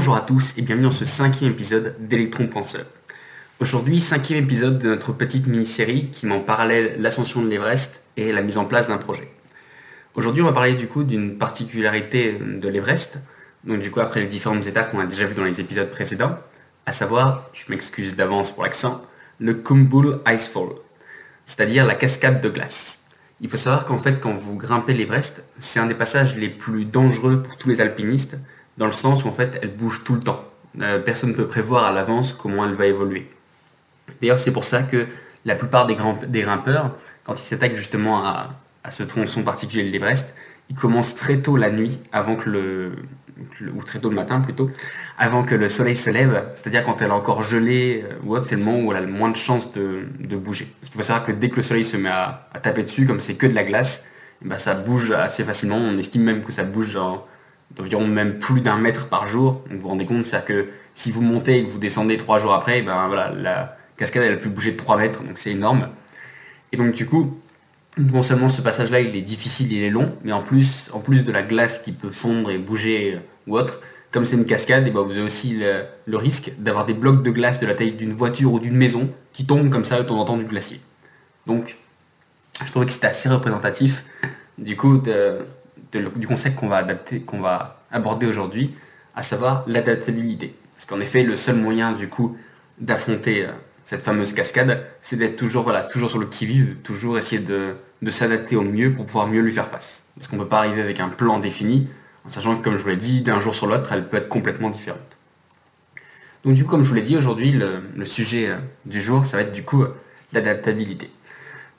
Bonjour 0.00 0.16
à 0.16 0.22
tous 0.22 0.56
et 0.56 0.62
bienvenue 0.62 0.86
dans 0.86 0.92
ce 0.92 1.04
cinquième 1.04 1.50
épisode 1.50 1.94
d'Electron 2.00 2.46
Penseur. 2.46 2.86
Aujourd'hui, 3.60 4.00
cinquième 4.00 4.42
épisode 4.42 4.78
de 4.78 4.88
notre 4.88 5.12
petite 5.12 5.46
mini-série 5.46 6.08
qui 6.08 6.24
met 6.24 6.34
en 6.34 6.40
parallèle 6.40 6.96
l'ascension 6.98 7.42
de 7.42 7.50
l'Everest 7.50 8.02
et 8.16 8.32
la 8.32 8.40
mise 8.40 8.56
en 8.56 8.64
place 8.64 8.88
d'un 8.88 8.96
projet. 8.96 9.30
Aujourd'hui, 10.14 10.40
on 10.40 10.46
va 10.46 10.54
parler 10.54 10.72
du 10.72 10.86
coup 10.86 11.04
d'une 11.04 11.36
particularité 11.36 12.32
de 12.32 12.66
l'Everest, 12.70 13.18
donc 13.64 13.80
du 13.80 13.90
coup 13.90 14.00
après 14.00 14.20
les 14.20 14.26
différentes 14.26 14.66
étapes 14.66 14.90
qu'on 14.90 15.00
a 15.00 15.04
déjà 15.04 15.26
vues 15.26 15.34
dans 15.34 15.44
les 15.44 15.60
épisodes 15.60 15.90
précédents, 15.90 16.38
à 16.86 16.92
savoir, 16.92 17.50
je 17.52 17.64
m'excuse 17.68 18.16
d'avance 18.16 18.52
pour 18.52 18.62
l'accent, 18.62 19.04
le 19.38 19.52
Kumbul 19.52 20.20
Icefall, 20.26 20.70
c'est-à-dire 21.44 21.84
la 21.84 21.94
cascade 21.94 22.40
de 22.40 22.48
glace. 22.48 23.00
Il 23.42 23.50
faut 23.50 23.58
savoir 23.58 23.84
qu'en 23.84 23.98
fait, 23.98 24.18
quand 24.18 24.32
vous 24.32 24.56
grimpez 24.56 24.94
l'Everest, 24.94 25.44
c'est 25.58 25.78
un 25.78 25.86
des 25.86 25.94
passages 25.94 26.36
les 26.36 26.48
plus 26.48 26.86
dangereux 26.86 27.42
pour 27.42 27.58
tous 27.58 27.68
les 27.68 27.82
alpinistes, 27.82 28.38
dans 28.80 28.86
le 28.86 28.92
sens 28.92 29.24
où 29.24 29.28
en 29.28 29.32
fait, 29.32 29.60
elle 29.62 29.70
bouge 29.70 30.02
tout 30.04 30.14
le 30.14 30.20
temps. 30.20 30.42
Euh, 30.80 30.98
personne 30.98 31.30
ne 31.30 31.34
peut 31.34 31.46
prévoir 31.46 31.84
à 31.84 31.92
l'avance 31.92 32.32
comment 32.32 32.64
elle 32.64 32.74
va 32.74 32.86
évoluer. 32.86 33.30
D'ailleurs, 34.20 34.38
c'est 34.38 34.52
pour 34.52 34.64
ça 34.64 34.82
que 34.82 35.06
la 35.44 35.54
plupart 35.54 35.86
des, 35.86 35.94
grimpeurs, 35.94 36.96
quand 37.22 37.34
ils 37.34 37.44
s'attaquent 37.44 37.76
justement 37.76 38.24
à, 38.24 38.56
ce 38.90 39.02
tronçon 39.02 39.42
particulier 39.42 39.84
de 39.84 39.90
l'Everest, 39.90 40.34
ils 40.70 40.76
commencent 40.76 41.14
très 41.14 41.36
tôt 41.36 41.58
la 41.58 41.70
nuit, 41.70 42.00
avant 42.10 42.36
que 42.36 42.48
le, 42.48 42.92
ou 43.74 43.82
très 43.82 43.98
tôt 43.98 44.08
le 44.08 44.16
matin 44.16 44.40
plutôt, 44.40 44.70
avant 45.18 45.44
que 45.44 45.54
le 45.54 45.68
soleil 45.68 45.96
se 45.96 46.08
lève, 46.08 46.44
c'est-à-dire 46.54 46.82
quand 46.82 47.02
elle 47.02 47.08
est 47.08 47.12
encore 47.12 47.42
gelée 47.42 48.04
euh, 48.08 48.14
ou 48.24 48.34
autre, 48.34 48.46
c'est 48.48 48.56
le 48.56 48.64
moment 48.64 48.78
où 48.86 48.92
elle 48.92 48.98
a 48.98 49.02
le 49.02 49.12
moins 49.12 49.30
de 49.30 49.36
chances 49.36 49.72
de, 49.72 50.06
bouger. 50.36 50.72
Parce 50.80 50.90
qu'il 50.90 50.98
faut 50.98 51.06
savoir 51.06 51.26
que 51.26 51.32
dès 51.32 51.50
que 51.50 51.56
le 51.56 51.62
soleil 51.62 51.84
se 51.84 51.98
met 51.98 52.08
à, 52.08 52.48
taper 52.62 52.82
dessus, 52.84 53.04
comme 53.04 53.20
c'est 53.20 53.34
que 53.34 53.46
de 53.46 53.54
la 53.54 53.64
glace, 53.64 54.06
eh 54.42 54.48
ben 54.48 54.56
ça 54.56 54.72
bouge 54.72 55.12
assez 55.12 55.44
facilement. 55.44 55.76
On 55.76 55.98
estime 55.98 56.22
même 56.22 56.42
que 56.42 56.52
ça 56.52 56.64
bouge 56.64 56.96
d'environ 57.76 58.06
même 58.06 58.38
plus 58.38 58.60
d'un 58.60 58.76
mètre 58.76 59.08
par 59.08 59.26
jour. 59.26 59.62
Donc 59.68 59.76
vous 59.76 59.80
vous 59.80 59.88
rendez 59.88 60.06
compte, 60.06 60.24
c'est-à-dire 60.24 60.46
que 60.46 60.68
si 60.94 61.10
vous 61.10 61.22
montez 61.22 61.58
et 61.58 61.64
que 61.64 61.70
vous 61.70 61.78
descendez 61.78 62.16
trois 62.16 62.38
jours 62.38 62.52
après, 62.52 62.82
ben 62.82 63.06
voilà, 63.06 63.32
la, 63.36 63.76
cascade 64.00 64.24
elle 64.24 64.32
a 64.32 64.36
pu 64.36 64.48
bouger 64.48 64.72
de 64.72 64.76
3 64.76 64.96
mètres, 64.96 65.22
donc 65.22 65.38
c'est 65.38 65.50
énorme. 65.50 65.88
Et 66.72 66.76
donc 66.76 66.94
du 66.94 67.06
coup, 67.06 67.38
non 67.98 68.22
seulement 68.22 68.48
ce 68.48 68.62
passage-là 68.62 69.00
il 69.00 69.14
est 69.14 69.22
difficile, 69.22 69.72
il 69.72 69.82
est 69.82 69.90
long, 69.90 70.14
mais 70.24 70.32
en 70.32 70.42
plus, 70.42 70.90
en 70.92 71.00
plus 71.00 71.22
de 71.22 71.30
la 71.30 71.42
glace 71.42 71.78
qui 71.78 71.92
peut 71.92 72.08
fondre 72.08 72.50
et 72.50 72.58
bouger 72.58 73.14
euh, 73.14 73.18
ou 73.46 73.58
autre, 73.58 73.80
comme 74.10 74.24
c'est 74.24 74.36
une 74.36 74.46
cascade, 74.46 74.86
et 74.86 74.90
eh 74.90 74.92
ben 74.92 75.02
vous 75.02 75.12
avez 75.12 75.22
aussi 75.22 75.60
le, 76.06 76.16
risque 76.16 76.52
d'avoir 76.58 76.86
des 76.86 76.94
blocs 76.94 77.22
de 77.22 77.30
glace 77.30 77.60
de 77.60 77.66
la 77.66 77.74
taille 77.74 77.92
d'une 77.92 78.12
voiture 78.12 78.52
ou 78.52 78.58
d'une 78.58 78.76
maison 78.76 79.08
qui 79.32 79.46
tombent 79.46 79.70
comme 79.70 79.84
ça 79.84 79.98
de 79.98 80.02
temps 80.02 80.18
en 80.18 80.24
temps 80.24 80.36
du 80.36 80.44
glacier. 80.44 80.80
Donc, 81.46 81.76
je 82.64 82.70
trouvais 82.70 82.86
que 82.86 82.92
c'était 82.92 83.06
assez 83.06 83.28
représentatif 83.28 84.04
du 84.58 84.76
coup 84.76 85.02
du 85.92 86.26
concept 86.26 86.56
qu'on 86.56 86.68
va 87.40 87.84
aborder 87.90 88.26
aujourd'hui, 88.26 88.74
à 89.14 89.22
savoir 89.22 89.64
l'adaptabilité. 89.66 90.54
Parce 90.74 90.86
qu'en 90.86 91.00
effet, 91.00 91.22
le 91.22 91.36
seul 91.36 91.56
moyen 91.56 91.92
du 91.92 92.08
coup 92.08 92.36
d'affronter 92.78 93.44
euh, 93.44 93.50
cette 93.84 94.02
fameuse 94.02 94.32
cascade, 94.32 94.86
c'est 95.02 95.16
d'être 95.16 95.36
toujours, 95.36 95.64
voilà, 95.64 95.84
toujours 95.84 96.08
sur 96.08 96.18
le 96.18 96.26
qui-vive, 96.26 96.76
toujours 96.82 97.18
essayer 97.18 97.42
de, 97.42 97.74
s'adapter 98.08 98.56
au 98.56 98.62
mieux 98.62 98.92
pour 98.92 99.04
pouvoir 99.04 99.26
mieux 99.26 99.42
lui 99.42 99.52
faire 99.52 99.68
face. 99.68 100.04
Parce 100.16 100.28
qu'on 100.28 100.36
ne 100.36 100.42
peut 100.42 100.48
pas 100.48 100.58
arriver 100.58 100.80
avec 100.80 101.00
un 101.00 101.08
plan 101.08 101.38
défini, 101.38 101.88
en 102.24 102.28
sachant 102.28 102.56
que, 102.56 102.64
comme 102.64 102.76
je 102.76 102.82
vous 102.82 102.88
l'ai 102.88 102.96
dit, 102.96 103.20
d'un 103.20 103.40
jour 103.40 103.54
sur 103.54 103.66
l'autre, 103.66 103.92
elle 103.92 104.08
peut 104.08 104.16
être 104.16 104.28
complètement 104.28 104.70
différente. 104.70 105.18
Donc 106.44 106.54
du 106.54 106.64
coup, 106.64 106.70
comme 106.70 106.82
je 106.82 106.88
vous 106.88 106.94
l'ai 106.94 107.02
dit, 107.02 107.16
aujourd'hui, 107.16 107.52
le, 107.52 108.04
sujet 108.04 108.48
euh, 108.48 108.56
du 108.86 109.00
jour, 109.00 109.26
ça 109.26 109.36
va 109.36 109.42
être 109.42 109.52
du 109.52 109.64
coup 109.64 109.84
l'adaptabilité. 110.32 111.10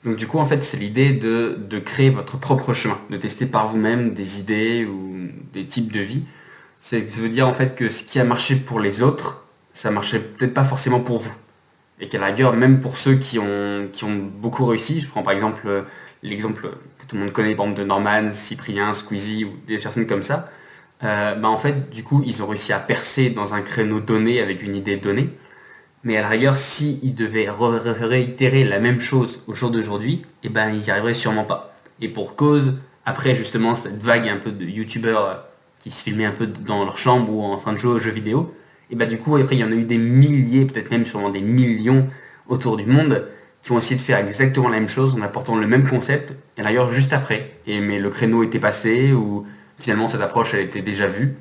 Donc 0.04 0.16
du 0.16 0.26
coup, 0.26 0.38
en 0.38 0.44
fait, 0.44 0.64
c'est 0.64 0.76
l'idée 0.76 1.12
de, 1.12 1.78
créer 1.78 2.10
votre 2.10 2.38
propre 2.38 2.74
chemin, 2.74 2.98
de 3.10 3.16
tester 3.16 3.46
par 3.46 3.68
vous-même 3.68 4.14
des 4.14 4.40
idées 4.40 4.84
ou 4.84 5.28
des 5.52 5.64
types 5.64 5.92
de 5.92 6.00
vie. 6.00 6.24
C'est 6.78 7.00
veut 7.00 7.28
dire 7.28 7.46
en 7.46 7.54
fait 7.54 7.76
que 7.76 7.90
ce 7.90 8.02
qui 8.02 8.18
a 8.18 8.24
marché 8.24 8.56
pour 8.56 8.80
les 8.80 9.02
autres, 9.02 9.44
ça 9.72 9.90
marchait 9.90 10.18
peut-être 10.18 10.54
pas 10.54 10.64
forcément 10.64 11.00
pour 11.00 11.18
vous 11.18 11.34
et 12.02 12.08
qu'à 12.08 12.18
la 12.18 12.26
rigueur, 12.26 12.52
même 12.52 12.80
pour 12.80 12.98
ceux 12.98 13.14
qui 13.14 13.38
ont, 13.38 13.88
qui 13.92 14.04
ont 14.04 14.16
beaucoup 14.16 14.66
réussi, 14.66 15.00
je 15.00 15.08
prends 15.08 15.22
par 15.22 15.32
exemple 15.32 15.62
euh, 15.66 15.82
l'exemple 16.24 16.62
que 16.98 17.06
tout 17.06 17.14
le 17.14 17.22
monde 17.22 17.32
connaît, 17.32 17.54
par 17.54 17.66
exemple 17.66 17.80
de 17.80 17.86
Norman, 17.86 18.28
Cyprien, 18.32 18.92
Squeezie 18.92 19.44
ou 19.44 19.52
des 19.68 19.78
personnes 19.78 20.06
comme 20.06 20.24
ça, 20.24 20.50
euh, 21.04 21.36
bah 21.36 21.48
en 21.48 21.58
fait, 21.58 21.90
du 21.90 22.02
coup, 22.02 22.22
ils 22.26 22.42
ont 22.42 22.48
réussi 22.48 22.72
à 22.72 22.80
percer 22.80 23.30
dans 23.30 23.54
un 23.54 23.62
créneau 23.62 24.00
donné 24.00 24.40
avec 24.40 24.64
une 24.64 24.74
idée 24.74 24.96
donnée. 24.96 25.30
Mais 26.04 26.16
à 26.16 26.22
la 26.22 26.28
rigueur, 26.28 26.56
s'ils 26.56 27.14
devaient 27.14 27.48
réitérer 27.48 28.64
la 28.64 28.80
même 28.80 29.00
chose 29.00 29.40
au 29.46 29.54
jour 29.54 29.70
d'aujourd'hui, 29.70 30.22
eh 30.42 30.48
ben, 30.48 30.70
ils 30.70 30.80
n'y 30.80 30.90
arriveraient 30.90 31.14
sûrement 31.14 31.44
pas. 31.44 31.72
Et 32.00 32.08
pour 32.08 32.34
cause, 32.34 32.74
après 33.04 33.34
justement 33.34 33.74
cette 33.74 34.02
vague 34.02 34.28
un 34.28 34.36
peu 34.36 34.50
de 34.50 34.64
youtubeurs 34.64 35.24
euh, 35.24 35.34
qui 35.78 35.90
se 35.90 36.02
filmaient 36.02 36.24
un 36.24 36.32
peu 36.32 36.46
dans 36.46 36.84
leur 36.84 36.98
chambre 36.98 37.32
ou 37.32 37.42
en 37.42 37.56
train 37.56 37.72
de 37.72 37.78
jouer 37.78 37.92
aux 37.92 37.98
jeux 37.98 38.10
vidéo, 38.10 38.54
et 38.90 38.96
bah 38.96 39.06
du 39.06 39.18
coup 39.18 39.36
après 39.36 39.56
il 39.56 39.60
y 39.60 39.64
en 39.64 39.72
a 39.72 39.74
eu 39.74 39.84
des 39.84 39.98
milliers, 39.98 40.64
peut-être 40.64 40.90
même 40.90 41.04
sûrement 41.04 41.30
des 41.30 41.40
millions 41.40 42.08
autour 42.48 42.76
du 42.76 42.86
monde 42.86 43.28
qui 43.60 43.72
ont 43.72 43.78
essayé 43.78 43.96
de 43.96 44.00
faire 44.00 44.18
exactement 44.18 44.68
la 44.68 44.78
même 44.78 44.88
chose 44.88 45.14
en 45.14 45.22
apportant 45.22 45.56
le 45.56 45.66
même 45.66 45.88
concept, 45.88 46.34
et 46.56 46.62
d'ailleurs 46.62 46.90
juste 46.90 47.12
après. 47.12 47.52
Et, 47.66 47.80
mais 47.80 48.00
le 48.00 48.10
créneau 48.10 48.42
était 48.42 48.58
passé, 48.58 49.12
ou 49.12 49.46
finalement 49.78 50.08
cette 50.08 50.20
approche 50.20 50.54
était 50.54 50.82
déjà 50.82 51.06
vue. 51.06 51.36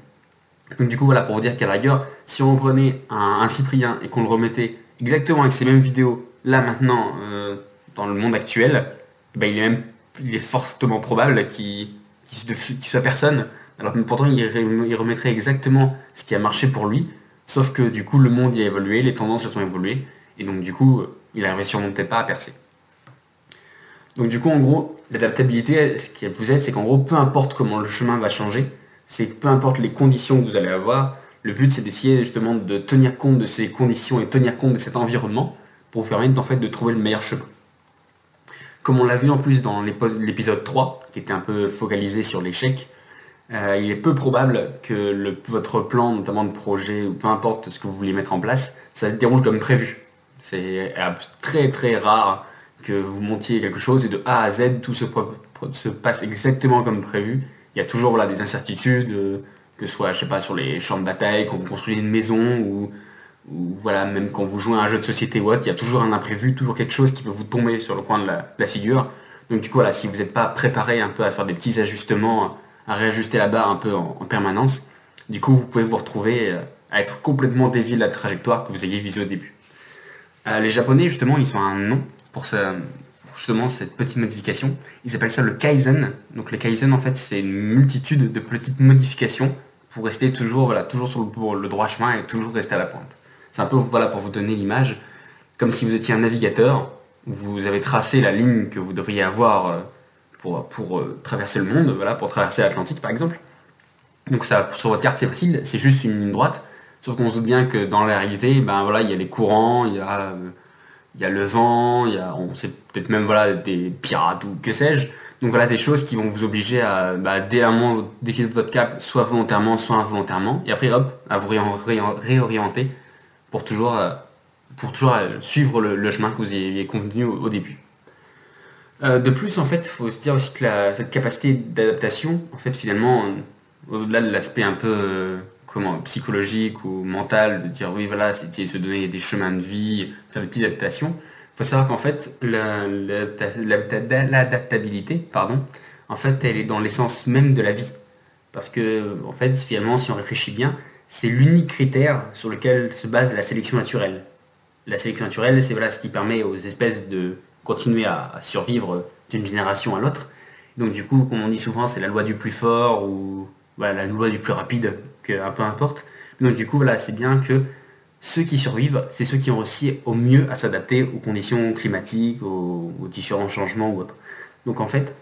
Donc 0.80 0.88
du 0.88 0.98
coup 0.98 1.06
voilà, 1.06 1.22
pour 1.22 1.36
vous 1.36 1.42
dire 1.42 1.58
qu'à 1.58 1.68
la 1.68 1.74
rigueur, 1.74 2.06
si 2.26 2.44
on 2.44 2.54
reprenait 2.54 3.02
un, 3.09 3.48
Cyprien 3.50 4.00
et 4.02 4.08
qu'on 4.08 4.24
le 4.24 4.30
remettait 4.30 4.78
exactement 5.00 5.42
avec 5.42 5.54
ces 5.54 5.66
mêmes 5.66 5.80
vidéos, 5.80 6.28
là 6.46 6.62
maintenant, 6.62 7.14
euh, 7.24 7.58
dans 7.96 8.08
le 8.08 8.14
monde 8.14 8.36
actuel, 8.36 8.86
bah, 9.36 9.48
il, 9.48 9.58
est 9.58 9.62
même, 9.62 9.84
il 10.22 10.36
est 10.36 10.40
fortement 10.40 11.00
probable 11.00 11.48
qu'il 11.50 11.90
qu 12.26 12.56
soit 12.82 13.02
personne. 13.02 13.48
Alors 13.80 13.94
pourtant 14.06 14.26
il, 14.26 14.96
remettrait 14.96 15.32
exactement 15.32 15.98
ce 16.14 16.24
qui 16.24 16.36
a 16.36 16.40
marché 16.40 16.68
pour 16.68 16.88
lui, 16.88 17.08
Sauf 17.52 17.74
que 17.74 17.82
du 17.82 18.06
coup, 18.06 18.18
le 18.18 18.30
monde 18.30 18.56
y 18.56 18.64
a 18.64 18.66
évolué, 18.66 19.02
les 19.02 19.14
tendances 19.14 19.44
elles 19.44 19.58
ont 19.58 19.62
évolué, 19.62 20.06
et 20.40 20.46
donc 20.46 20.62
du 20.62 20.74
coup, 20.74 21.03
il 21.36 21.42
n'arrivait 21.44 21.66
sûrement 21.66 21.92
peut-être 21.92 22.08
pas 22.08 22.20
à 22.20 22.24
percer. 22.24 22.53
Donc 24.16 24.30
du 24.30 24.40
coup, 24.40 24.50
en 24.50 24.59
gros, 24.59 24.96
l'adaptabilité, 25.12 25.98
ce 25.98 26.09
qui 26.09 26.26
vous 26.28 26.53
aide, 26.53 26.62
c'est 26.62 26.72
qu'en 26.72 26.84
gros, 26.84 27.00
peu 27.00 27.16
importe 27.16 27.53
comment 27.53 27.80
le 27.80 27.90
chemin 27.90 28.18
va 28.20 28.30
changer, 28.30 28.72
c'est 29.11 29.27
que 29.27 29.33
peu 29.33 29.49
importe 29.49 29.77
les 29.77 29.91
conditions 29.91 30.41
que 30.41 30.47
vous 30.47 30.55
allez 30.55 30.69
avoir, 30.69 31.17
le 31.44 31.51
but 31.51 31.69
c'est 31.69 31.81
d'essayer 31.81 32.19
justement 32.19 32.55
de 32.55 32.77
tenir 32.77 33.17
compte 33.17 33.39
de 33.39 33.45
ces 33.45 33.69
conditions 33.69 34.22
et 34.22 34.25
tenir 34.25 34.55
compte 34.55 34.72
de 34.72 34.77
cet 34.77 34.95
environnement 34.95 35.57
pour 35.91 36.03
vous 36.03 36.09
permettre 36.09 36.39
en 36.39 36.44
fait 36.44 36.55
de 36.55 36.67
trouver 36.69 36.94
le 36.94 36.99
meilleur 36.99 37.22
chemin. 37.22 37.45
Comme 38.83 39.01
on 39.01 39.03
l'a 39.03 39.17
vu 39.17 39.29
en 39.29 39.38
plus 39.38 39.61
dans 39.61 39.81
l'épisode 39.81 40.63
3, 40.63 41.01
qui 41.11 41.19
était 41.19 41.33
un 41.33 41.41
peu 41.41 41.67
focalisé 41.67 42.23
sur 42.23 42.41
l'échec, 42.41 42.88
euh, 43.51 43.77
il 43.77 43.91
est 43.91 43.97
peu 43.97 44.16
probable 44.16 44.72
que 44.81 45.35
votre 45.49 45.81
plan, 45.81 46.16
notamment 46.16 46.45
de 46.45 46.53
projet, 46.53 47.05
ou 47.05 47.13
peu 47.13 47.28
importe 47.28 47.69
ce 47.69 47.81
que 47.81 47.88
vous 47.88 47.93
voulez 47.93 48.13
mettre 48.13 48.31
en 48.31 48.39
place, 48.39 48.78
ça 48.93 49.09
se 49.09 49.16
déroule 49.16 49.41
comme 49.41 49.59
prévu. 49.59 49.97
C'est 50.39 50.93
euh, 50.97 51.09
très 51.41 51.67
très 51.69 51.97
rare 51.97 52.47
que 52.81 52.93
vous 52.93 53.19
montiez 53.19 53.59
quelque 53.59 53.78
chose 53.78 54.05
et 54.05 54.09
de 54.09 54.22
A 54.23 54.43
à 54.43 54.51
Z, 54.51 54.79
tout 54.81 54.93
se, 54.93 55.03
passe 55.89 56.23
exactement 56.23 56.81
comme 56.81 57.01
prévu. 57.01 57.43
Il 57.76 57.80
y 57.80 57.82
a 57.82 57.86
toujours 57.86 58.24
des 58.26 58.42
incertitudes, 58.42 59.12
euh, 59.12 59.38
que 59.78 59.86
ce 59.86 59.94
soit 59.94 60.14
je 60.14 60.20
sais 60.22 60.28
pas, 60.28 60.42
sur 60.42 60.56
les 60.56 60.80
champs 60.80 61.00
de 61.00 61.06
bataille, 61.06 61.46
quand 61.46 61.56
vous 61.56 61.68
construisez 61.68 62.02
une 62.02 62.09
maison, 62.09 62.59
ou, 62.59 62.92
voilà, 63.50 64.06
même 64.06 64.32
quand 64.32 64.46
vous 64.46 64.59
jouez 64.59 64.78
à 64.78 64.82
un 64.82 64.88
jeu 64.88 64.98
de 64.98 65.04
société 65.04 65.40
ou 65.40 65.52
autre, 65.52 65.64
il 65.66 65.68
y 65.68 65.72
a 65.72 65.76
toujours 65.76 66.02
un 66.02 66.14
imprévu, 66.14 66.54
toujours 66.54 66.76
quelque 66.76 66.94
chose 66.94 67.12
qui 67.12 67.24
peut 67.24 67.30
vous 67.30 67.44
tomber 67.44 67.80
sur 67.80 67.96
le 67.96 68.02
coin 68.02 68.20
de 68.20 68.28
la, 68.28 68.68
figure. 68.68 69.09
Donc 69.50 69.62
du 69.62 69.70
coup, 69.70 69.76
voilà, 69.76 69.94
si 69.94 70.08
vous 70.08 70.18
n'êtes 70.18 70.34
pas 70.34 70.46
préparé 70.46 71.02
un 71.02 71.09
peu 71.09 71.24
à 71.24 71.32
faire 71.32 71.46
des 71.46 71.54
petits 71.54 71.80
ajustements 71.80 72.58
à 72.88 72.96
réajuster 72.96 73.38
la 73.38 73.48
barre 73.48 73.70
un 73.70 73.76
peu 73.76 73.94
en, 73.94 74.26
permanence. 74.30 74.86
Du 75.30 75.40
coup, 75.40 75.56
vous 75.56 75.66
pouvez 75.66 75.84
vous 75.84 75.98
retrouver 75.98 76.52
euh, 76.52 76.62
à 76.92 77.02
être 77.02 77.22
complètement 77.22 77.70
dévié 77.70 77.96
de 77.96 78.02
la 78.02 78.09
trajectoire 78.09 78.64
que 78.64 78.72
vous 78.72 78.84
aviez 78.84 79.00
visée 79.00 79.22
au 79.22 79.26
début. 79.26 79.53
Euh, 80.47 80.59
les 80.59 80.70
Japonais, 80.70 81.06
justement, 81.06 81.38
ils 81.38 81.56
ont 81.56 81.59
un 81.59 81.78
nom 81.78 82.02
pour, 82.32 82.46
justement 83.35 83.69
cette 83.69 83.95
petite 83.95 84.17
modification. 84.17 84.75
Ils 85.05 85.16
appellent 85.16 85.31
ça 85.31 85.41
le 85.41 85.53
Kaizen. 85.53 86.11
Donc 86.35 86.51
le 86.51 86.57
Kaizen, 86.57 86.93
en 86.93 86.99
fait, 86.99 87.17
c'est 87.17 87.39
une 87.39 87.51
multitude 87.51 88.31
de 88.31 88.39
petites 88.39 88.79
modifications 88.79 89.55
pour 89.91 90.05
rester 90.05 90.31
toujours, 90.31 90.66
voilà, 90.66 90.83
toujours 90.83 91.07
sur 91.07 91.22
le, 91.22 91.67
droit 91.67 91.87
chemin 91.87 92.13
et 92.13 92.23
toujours 92.23 92.53
rester 92.53 92.75
à 92.75 92.78
la 92.78 92.85
pointe. 92.85 93.17
C'est 93.51 93.61
un 93.61 93.66
peu 93.66 93.75
voilà, 93.75 94.07
pour 94.07 94.22
vous 94.22 94.29
donner 94.29 94.55
l'image, 94.55 95.01
comme 95.57 95.72
si 95.72 95.85
vous 95.85 95.93
étiez 95.93 96.13
un 96.13 96.19
navigateur, 96.19 96.91
vous 97.28 97.67
avez 97.67 97.81
tracé 97.81 98.22
la 98.22 98.31
ligne 98.31 98.69
que 98.69 98.79
vous 98.79 98.93
devriez 98.93 99.22
avoir 99.22 99.67
euh, 99.67 99.79
pour, 100.39 100.67
pour 100.69 100.99
euh, 100.99 101.19
traverser 101.23 101.59
le 101.59 101.66
monde, 101.66 101.93
voilà, 101.95 102.16
pour 102.16 102.29
traverser 102.29 102.61
l'Atlantique 102.61 103.01
par 103.01 103.11
exemple. 103.11 103.39
Donc 104.29 104.45
ça, 104.45 104.69
sur 104.73 104.89
votre 104.89 105.01
carte 105.01 105.17
c'est 105.17 105.28
facile, 105.28 105.61
c'est 105.66 105.78
juste 105.78 106.03
une 106.03 106.22
ligne 106.22 106.31
droite. 106.31 106.63
Sauf 107.01 107.17
qu'on 107.17 107.29
se 107.29 107.35
doute 107.35 107.45
bien 107.45 107.66
que 107.66 107.85
dans 107.85 108.05
la 108.05 108.19
réalité, 108.19 108.61
ben 108.61 108.83
voilà, 108.83 109.01
il 109.01 109.09
y 109.09 109.13
a 109.13 109.16
les 109.16 109.28
courants, 109.28 109.85
il 109.85 109.95
y 109.95 109.99
a, 109.99 110.22
euh, 110.22 110.49
il 111.16 111.22
y 111.22 111.25
a 111.25 111.29
le 111.29 111.43
vent, 111.43 112.05
il 112.05 112.16
y 112.16 112.17
a, 112.17 112.35
on 112.35 112.55
sait 112.55 112.69
peut-être 112.69 113.09
même 113.09 113.25
voilà 113.25 113.53
des 113.53 113.90
pirates 113.90 114.43
ou 114.43 114.58
que 114.61 114.73
sais-je. 114.73 115.08
Donc 115.41 115.49
voilà 115.49 115.66
des 115.66 115.78
choses 115.78 116.05
qui 116.05 116.16
vont 116.16 116.29
vous 116.29 116.43
obliger 116.43 116.81
à, 116.81 117.13
bah, 117.13 117.40
dès 117.40 117.63
un 117.63 117.72
moment 117.72 118.11
votre 118.22 118.69
cap, 118.69 119.02
soit 119.02 119.23
volontairement, 119.23 119.78
soit 119.78 119.97
involontairement, 119.97 120.63
et 120.67 120.72
après 120.72 120.91
hop, 120.91 121.19
à 121.29 121.40
vous 121.40 121.49
réorienter 121.49 122.91
pour 123.49 123.63
toujours, 123.63 123.97
euh, 123.97 124.11
pour 124.78 124.91
toujours 124.91 125.16
suivre 125.40 125.81
le, 125.81 126.11
chemin 126.11 126.29
que 126.29 126.37
vous 126.37 126.53
aviez 126.53 126.85
convenu 126.85 127.23
au 127.25 127.49
début. 127.49 127.81
Euh, 129.03 129.19
de 129.19 129.31
plus, 129.31 129.57
en 129.57 129.66
fait, 129.66 129.78
il 129.85 129.90
faut 129.90 130.11
se 130.11 130.19
dire 130.19 130.35
aussi 130.35 130.53
que 130.53 130.66
cette 130.96 131.09
capacité 131.09 131.53
d'adaptation, 131.53 132.41
en 132.53 132.57
fait, 132.57 132.75
finalement, 132.78 133.23
euh, 133.23 133.97
au-delà 133.97 134.22
de 134.22 134.29
l'aspect 134.29 134.64
un 134.64 134.73
peu 134.73 134.93
euh, 134.93 135.37
psychologique 136.03 136.84
ou 136.85 137.03
mental, 137.03 137.64
de 137.64 137.70
dire 137.70 137.91
oui, 137.94 138.08
voilà, 138.08 138.34
c'est 138.34 138.66
se 138.66 138.78
donner 138.78 139.08
des 139.08 139.20
chemins 139.20 139.52
de 139.52 139.59
vie, 139.59 140.14
faire 140.29 140.41
des 140.41 140.47
petites 140.47 140.66
adaptations. 140.66 141.16
Il 141.53 141.58
faut 141.58 141.64
savoir 141.64 141.88
qu'en 141.88 141.97
fait, 141.97 142.32
l'adaptabilité, 142.41 145.16
pardon, 145.16 145.59
en 146.09 146.16
fait, 146.16 146.44
elle 146.44 146.58
est 146.58 146.64
dans 146.64 146.79
l'essence 146.79 147.28
même 147.28 147.53
de 147.53 147.62
la 147.62 147.72
vie. 147.72 147.94
Parce 148.52 148.70
que, 148.70 149.18
en 149.26 149.32
fait, 149.32 149.58
finalement, 149.58 149.97
si 149.97 150.12
on 150.12 150.16
réfléchit 150.16 150.52
bien, 150.52 150.78
c'est 151.08 151.28
l'unique 151.28 151.68
critère 151.68 152.24
sur 152.34 152.50
lequel 152.50 152.91
se 152.94 153.08
base 153.08 153.34
la 153.34 153.41
sélection 153.41 153.78
naturelle. 153.78 154.24
La 154.88 154.97
sélection 154.97 155.26
naturelle, 155.26 155.62
c'est 155.64 155.74
voilà 155.74 155.91
ce 155.91 156.00
qui 156.00 156.09
permet 156.09 156.44
aux 156.44 156.56
espèces 156.56 157.08
de 157.08 157.38
continuer 157.64 158.06
à, 158.06 158.40
survivre 158.41 159.06
d'une 159.29 159.46
génération 159.46 159.96
à 159.96 160.00
l'autre. 160.00 160.29
Donc 160.78 160.94
du 160.94 161.03
coup, 161.03 161.26
comme 161.26 161.41
on 161.41 161.50
dit 161.50 161.59
souvent, 161.59 161.88
c'est 161.88 162.00
la 162.00 162.08
loi 162.08 162.24
du 162.24 162.35
plus 162.35 162.52
fort 162.52 163.08
ou 163.08 163.47
la 163.78 164.06
loi 164.06 164.29
du 164.29 164.40
plus 164.40 164.53
rapide, 164.53 164.97
que, 165.23 165.41
un 165.41 165.52
peu 165.52 165.64
importe. 165.64 166.06
Donc 166.40 166.56
du 166.56 166.66
coup, 166.66 166.78
voilà, 166.78 166.97
c'est 166.97 167.16
bien 167.16 167.38
que 167.38 167.62
ceux 168.22 168.44
qui 168.44 168.58
survivent, 168.58 169.06
c'est 169.09 169.26
ceux 169.26 169.38
qui 169.38 169.50
ont 169.52 169.58
réussi 169.58 170.00
au 170.06 170.14
mieux 170.14 170.46
à 170.50 170.56
s'adapter 170.56 171.03
aux 171.03 171.18
conditions 171.18 171.73
climatiques, 171.73 172.41
aux, 172.44 172.94
différents 173.09 173.47
changements 173.47 173.91
ou 173.91 174.00
autres. 174.00 174.16
Donc 174.66 174.79
en 174.79 174.88
fait, 174.88 175.16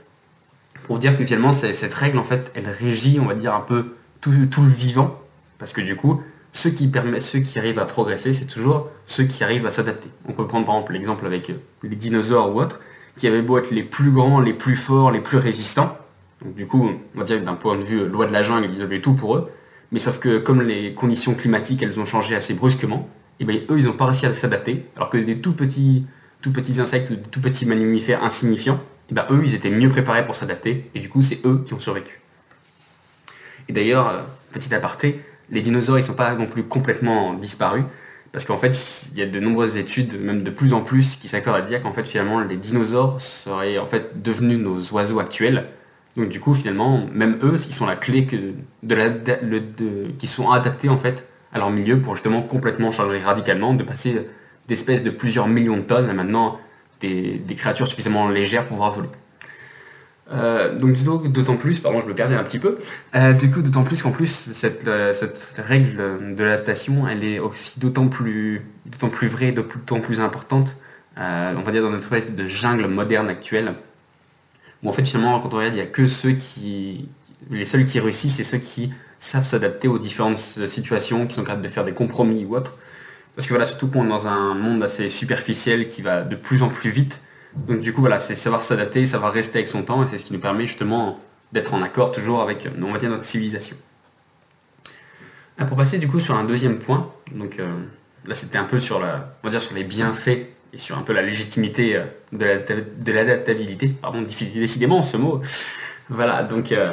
pour 0.84 1.00
dire 1.00 1.18
que 1.18 1.26
finalement, 1.26 1.54
cette 1.54 1.94
règle, 1.94 2.18
en 2.18 2.24
fait, 2.24 2.52
elle 2.56 2.68
régit, 2.68 3.20
on 3.22 3.26
va 3.26 3.36
dire, 3.36 3.54
un 3.54 3.62
peu 3.62 3.96
tout, 4.22 4.32
le 4.32 4.68
vivant, 4.68 5.18
parce 5.60 5.72
que 5.72 5.82
du 5.82 5.96
coup, 5.96 6.22
ceux 6.52 6.72
qui, 6.72 6.88
permettent, 6.88 7.22
ceux 7.22 7.40
qui 7.40 7.58
arrivent 7.58 7.80
à 7.80 7.86
progresser, 7.86 8.34
c'est 8.34 8.48
toujours 8.48 8.90
ceux 9.06 9.24
qui 9.24 9.44
arrivent 9.44 9.66
à 9.66 9.72
s'adapter. 9.72 10.10
On 10.28 10.34
peut 10.34 10.48
prendre 10.48 10.66
par 10.66 10.76
exemple 10.76 10.94
l'exemple 10.94 11.26
avec 11.26 11.52
les 11.84 11.96
dinosaures 11.96 12.54
ou 12.54 12.60
autres, 12.60 12.82
qui 13.16 13.28
avaient 13.28 13.42
beau 13.42 13.58
être 13.58 13.72
les 13.72 13.84
plus 13.84 14.12
grands, 14.12 14.42
les 14.42 14.54
plus 14.54 14.76
forts, 14.76 15.12
les 15.12 15.22
plus 15.22 15.38
résistants. 15.38 15.98
Donc 16.44 16.56
du 16.56 16.68
coup, 16.68 16.90
on 17.16 17.18
va 17.18 17.24
dire 17.24 17.40
que 17.40 17.46
d'un 17.46 17.54
point 17.54 17.78
de 17.78 17.84
vue 17.84 18.08
loi 18.08 18.26
de 18.26 18.34
la 18.34 18.44
jungle, 18.44 18.70
ils 18.74 18.82
avaient 18.82 19.02
tout 19.02 19.14
pour 19.14 19.36
eux. 19.36 19.52
Mais 19.92 20.00
sauf 20.00 20.20
que 20.20 20.38
comme 20.38 20.62
les 20.62 20.94
conditions 20.94 21.34
climatiques, 21.34 21.82
elles 21.84 22.00
ont 22.00 22.06
changé 22.06 22.36
assez 22.36 22.54
brusquement, 22.54 23.10
et 23.40 23.44
eh 23.44 23.46
bien 23.46 23.62
eux, 23.70 23.80
ils 23.80 23.86
n'ont 23.86 23.94
pas 23.94 24.06
réussi 24.06 24.26
à 24.26 24.34
s'adapter, 24.34 24.86
alors 24.96 25.10
que 25.10 25.18
des 25.18 25.40
tout 25.40 25.54
petits, 25.54 26.06
insectes 26.80 27.10
ou 27.10 27.16
des 27.16 27.22
tout 27.22 27.40
petits 27.40 27.66
mammifères 27.66 28.24
insignifiants, 28.24 28.82
eh 29.10 29.14
bien 29.14 29.26
eux, 29.32 29.42
ils 29.44 29.56
étaient 29.56 29.70
mieux 29.70 29.90
préparés 29.90 30.26
pour 30.26 30.36
s'adapter, 30.36 30.90
et 30.94 31.00
du 31.00 31.10
coup, 31.10 31.22
c'est 31.22 31.40
eux 31.46 31.64
qui 31.66 31.74
ont 31.74 31.80
survécu. 31.80 32.20
Et 33.68 33.74
d'ailleurs, 33.74 34.10
euh, 34.10 34.20
petit 34.52 34.74
aparté, 34.76 35.22
les 35.50 35.62
dinosaures, 35.62 35.98
ils 35.98 36.04
sont 36.04 36.14
pas 36.14 36.36
non 36.36 36.46
plus 36.46 36.64
complètement 36.64 37.34
disparus, 37.34 37.84
parce 38.32 38.46
qu'en 38.46 38.58
fait, 38.58 38.78
il 39.14 39.20
y 39.20 39.22
a 39.22 39.26
de 39.26 39.40
nombreuses 39.40 39.78
études, 39.78 40.22
même 40.22 40.44
de 40.44 40.52
plus 40.52 40.74
en 40.74 40.82
plus, 40.82 41.16
qui 41.16 41.28
s'accordent 41.28 41.58
à 41.58 41.62
dire 41.62 41.82
qu'en 41.82 41.94
fait, 41.94 42.08
finalement, 42.08 42.42
les 42.42 42.58
dinosaures 42.58 43.20
seraient 43.22 43.80
en 43.80 43.86
fait 43.86 44.22
devenus 44.22 44.60
nos 44.60 44.80
oiseaux 44.92 45.20
actuels, 45.20 45.66
donc 46.20 46.30
du 46.30 46.42
coup, 46.42 46.54
finalement, 46.54 47.08
même 47.14 47.38
eux, 47.44 47.56
ils 47.56 47.74
sont 47.74 47.86
la 47.86 47.96
clé 47.96 48.26
que 48.26 48.36
de 48.84 50.12
qui 50.18 50.28
sont 50.28 50.52
adaptés 50.52 50.90
en 50.90 50.98
fait 50.98 51.26
à 51.54 51.60
leur 51.60 51.72
milieu 51.72 52.00
pour 52.02 52.14
justement 52.14 52.42
complètement 52.42 52.92
changer 52.92 53.20
radicalement, 53.20 53.74
de 53.74 53.84
passer 53.84 54.28
d'espèces 54.68 55.02
de 55.02 55.10
plusieurs 55.10 55.48
millions 55.48 55.78
de 55.78 55.82
tonnes 55.82 56.10
à 56.10 56.14
maintenant 56.14 56.60
des, 57.00 57.42
créatures 57.56 57.88
suffisamment 57.88 58.28
légères 58.28 58.64
pour 58.66 58.76
pouvoir 58.76 58.92
voler. 58.92 59.10
Euh, 60.32 60.78
donc 60.78 60.94
d'autant 61.32 61.56
plus, 61.56 61.80
pardon, 61.80 62.02
je 62.02 62.08
me 62.08 62.14
perdais 62.14 62.36
un 62.36 62.44
petit 62.44 62.60
peu. 62.60 62.78
Euh, 63.16 63.32
du 63.32 63.50
coup, 63.50 63.62
d'autant 63.62 63.84
plus 63.84 64.02
qu'en 64.02 64.12
plus 64.12 64.50
cette, 64.52 64.88
euh, 64.88 65.14
cette, 65.14 65.56
règle 65.58 66.36
de 66.36 66.44
l'adaptation, 66.44 67.08
elle 67.08 67.24
est 67.24 67.40
aussi 67.40 67.80
d'autant 67.80 68.10
plus, 68.10 68.62
d'autant 68.86 69.10
plus 69.10 69.28
vraie, 69.28 69.54
d'autant 69.54 70.02
plus 70.02 70.20
importante, 70.20 70.76
on 71.18 71.62
va 71.62 71.72
dire 71.72 71.82
dans 71.82 71.90
notre 71.90 72.14
espèce 72.14 72.36
de 72.36 72.48
jungle 72.48 72.88
moderne 72.88 73.30
actuelle, 73.30 73.74
où 74.84 74.90
en 74.90 74.92
fait 74.92 75.06
finalement 75.06 75.40
quand 75.40 75.54
on 75.54 75.58
regarde 75.58 75.74
il 75.74 75.78
n'y 75.78 75.82
a 75.82 75.88
que 75.88 76.08
ceux 76.08 76.32
qui 76.32 77.10
les 77.50 77.66
seuls 77.66 77.86
qui 77.86 78.00
réussissent 78.00 78.36
c'est 78.36 78.44
ceux 78.44 78.58
qui 78.58 78.92
savent 79.20 79.46
s'adapter 79.46 79.88
aux 79.88 80.00
différentes 80.00 80.38
situations 80.38 81.28
qui 81.28 81.36
sont 81.36 81.44
capables 81.44 81.62
de 81.62 81.68
faire 81.68 81.86
des 81.86 81.92
compromis 81.92 82.46
ou 82.46 82.56
autres. 82.56 82.78
Parce 83.36 83.48
que 83.48 83.54
voilà 83.54 83.66
surtout 83.66 83.88
qu'on 83.88 84.06
est 84.06 84.10
dans 84.10 84.28
un 84.28 84.54
monde 84.56 84.82
assez 84.84 85.10
superficiel 85.10 85.88
qui 85.88 86.02
va 86.02 86.24
de 86.24 86.36
plus 86.36 86.64
en 86.64 86.70
plus 86.70 86.90
vite. 86.90 87.22
Donc 87.56 87.82
du 87.82 87.94
coup 87.94 88.02
voilà 88.02 88.20
c'est 88.20 88.36
savoir 88.36 88.62
s'adapter 88.62 89.06
savoir 89.06 89.34
rester 89.34 89.60
avec 89.60 89.68
son 89.68 89.84
temps 89.84 90.04
et 90.04 90.08
c'est 90.08 90.18
ce 90.18 90.26
qui 90.26 90.34
nous 90.34 90.40
permet 90.40 90.68
justement 90.68 91.20
d'être 91.52 91.74
en 91.74 91.82
accord 91.82 92.12
toujours 92.12 92.42
avec 92.42 92.68
on 92.82 92.92
va 92.92 92.98
dire 92.98 93.10
notre 93.10 93.26
civilisation. 93.26 93.76
Ah, 95.58 95.66
pour 95.66 95.76
passer 95.76 95.98
du 95.98 96.08
coup 96.08 96.20
sur 96.20 96.36
un 96.36 96.46
deuxième 96.46 96.80
point 96.80 97.12
donc 97.34 97.60
euh, 97.60 97.68
là 98.26 98.36
c'était 98.36 98.58
un 98.58 98.64
peu 98.64 98.80
sur 98.80 99.00
la 99.00 99.36
on 99.44 99.48
va 99.48 99.52
dire 99.52 99.62
sur 99.62 99.76
les 99.76 99.84
bienfaits 99.84 100.48
et 100.74 100.78
sur 100.78 100.98
un 100.98 101.02
peu 101.02 101.14
la 101.14 101.22
légitimité 101.22 101.96
euh, 101.96 102.06
de 102.32 103.12
l'adaptabilité. 103.12 103.90
Pardon, 103.90 104.22
décidément 104.22 105.04
ce 105.04 105.18
mot. 105.18 105.42
Voilà, 106.10 106.44
donc, 106.44 106.72
euh, 106.72 106.92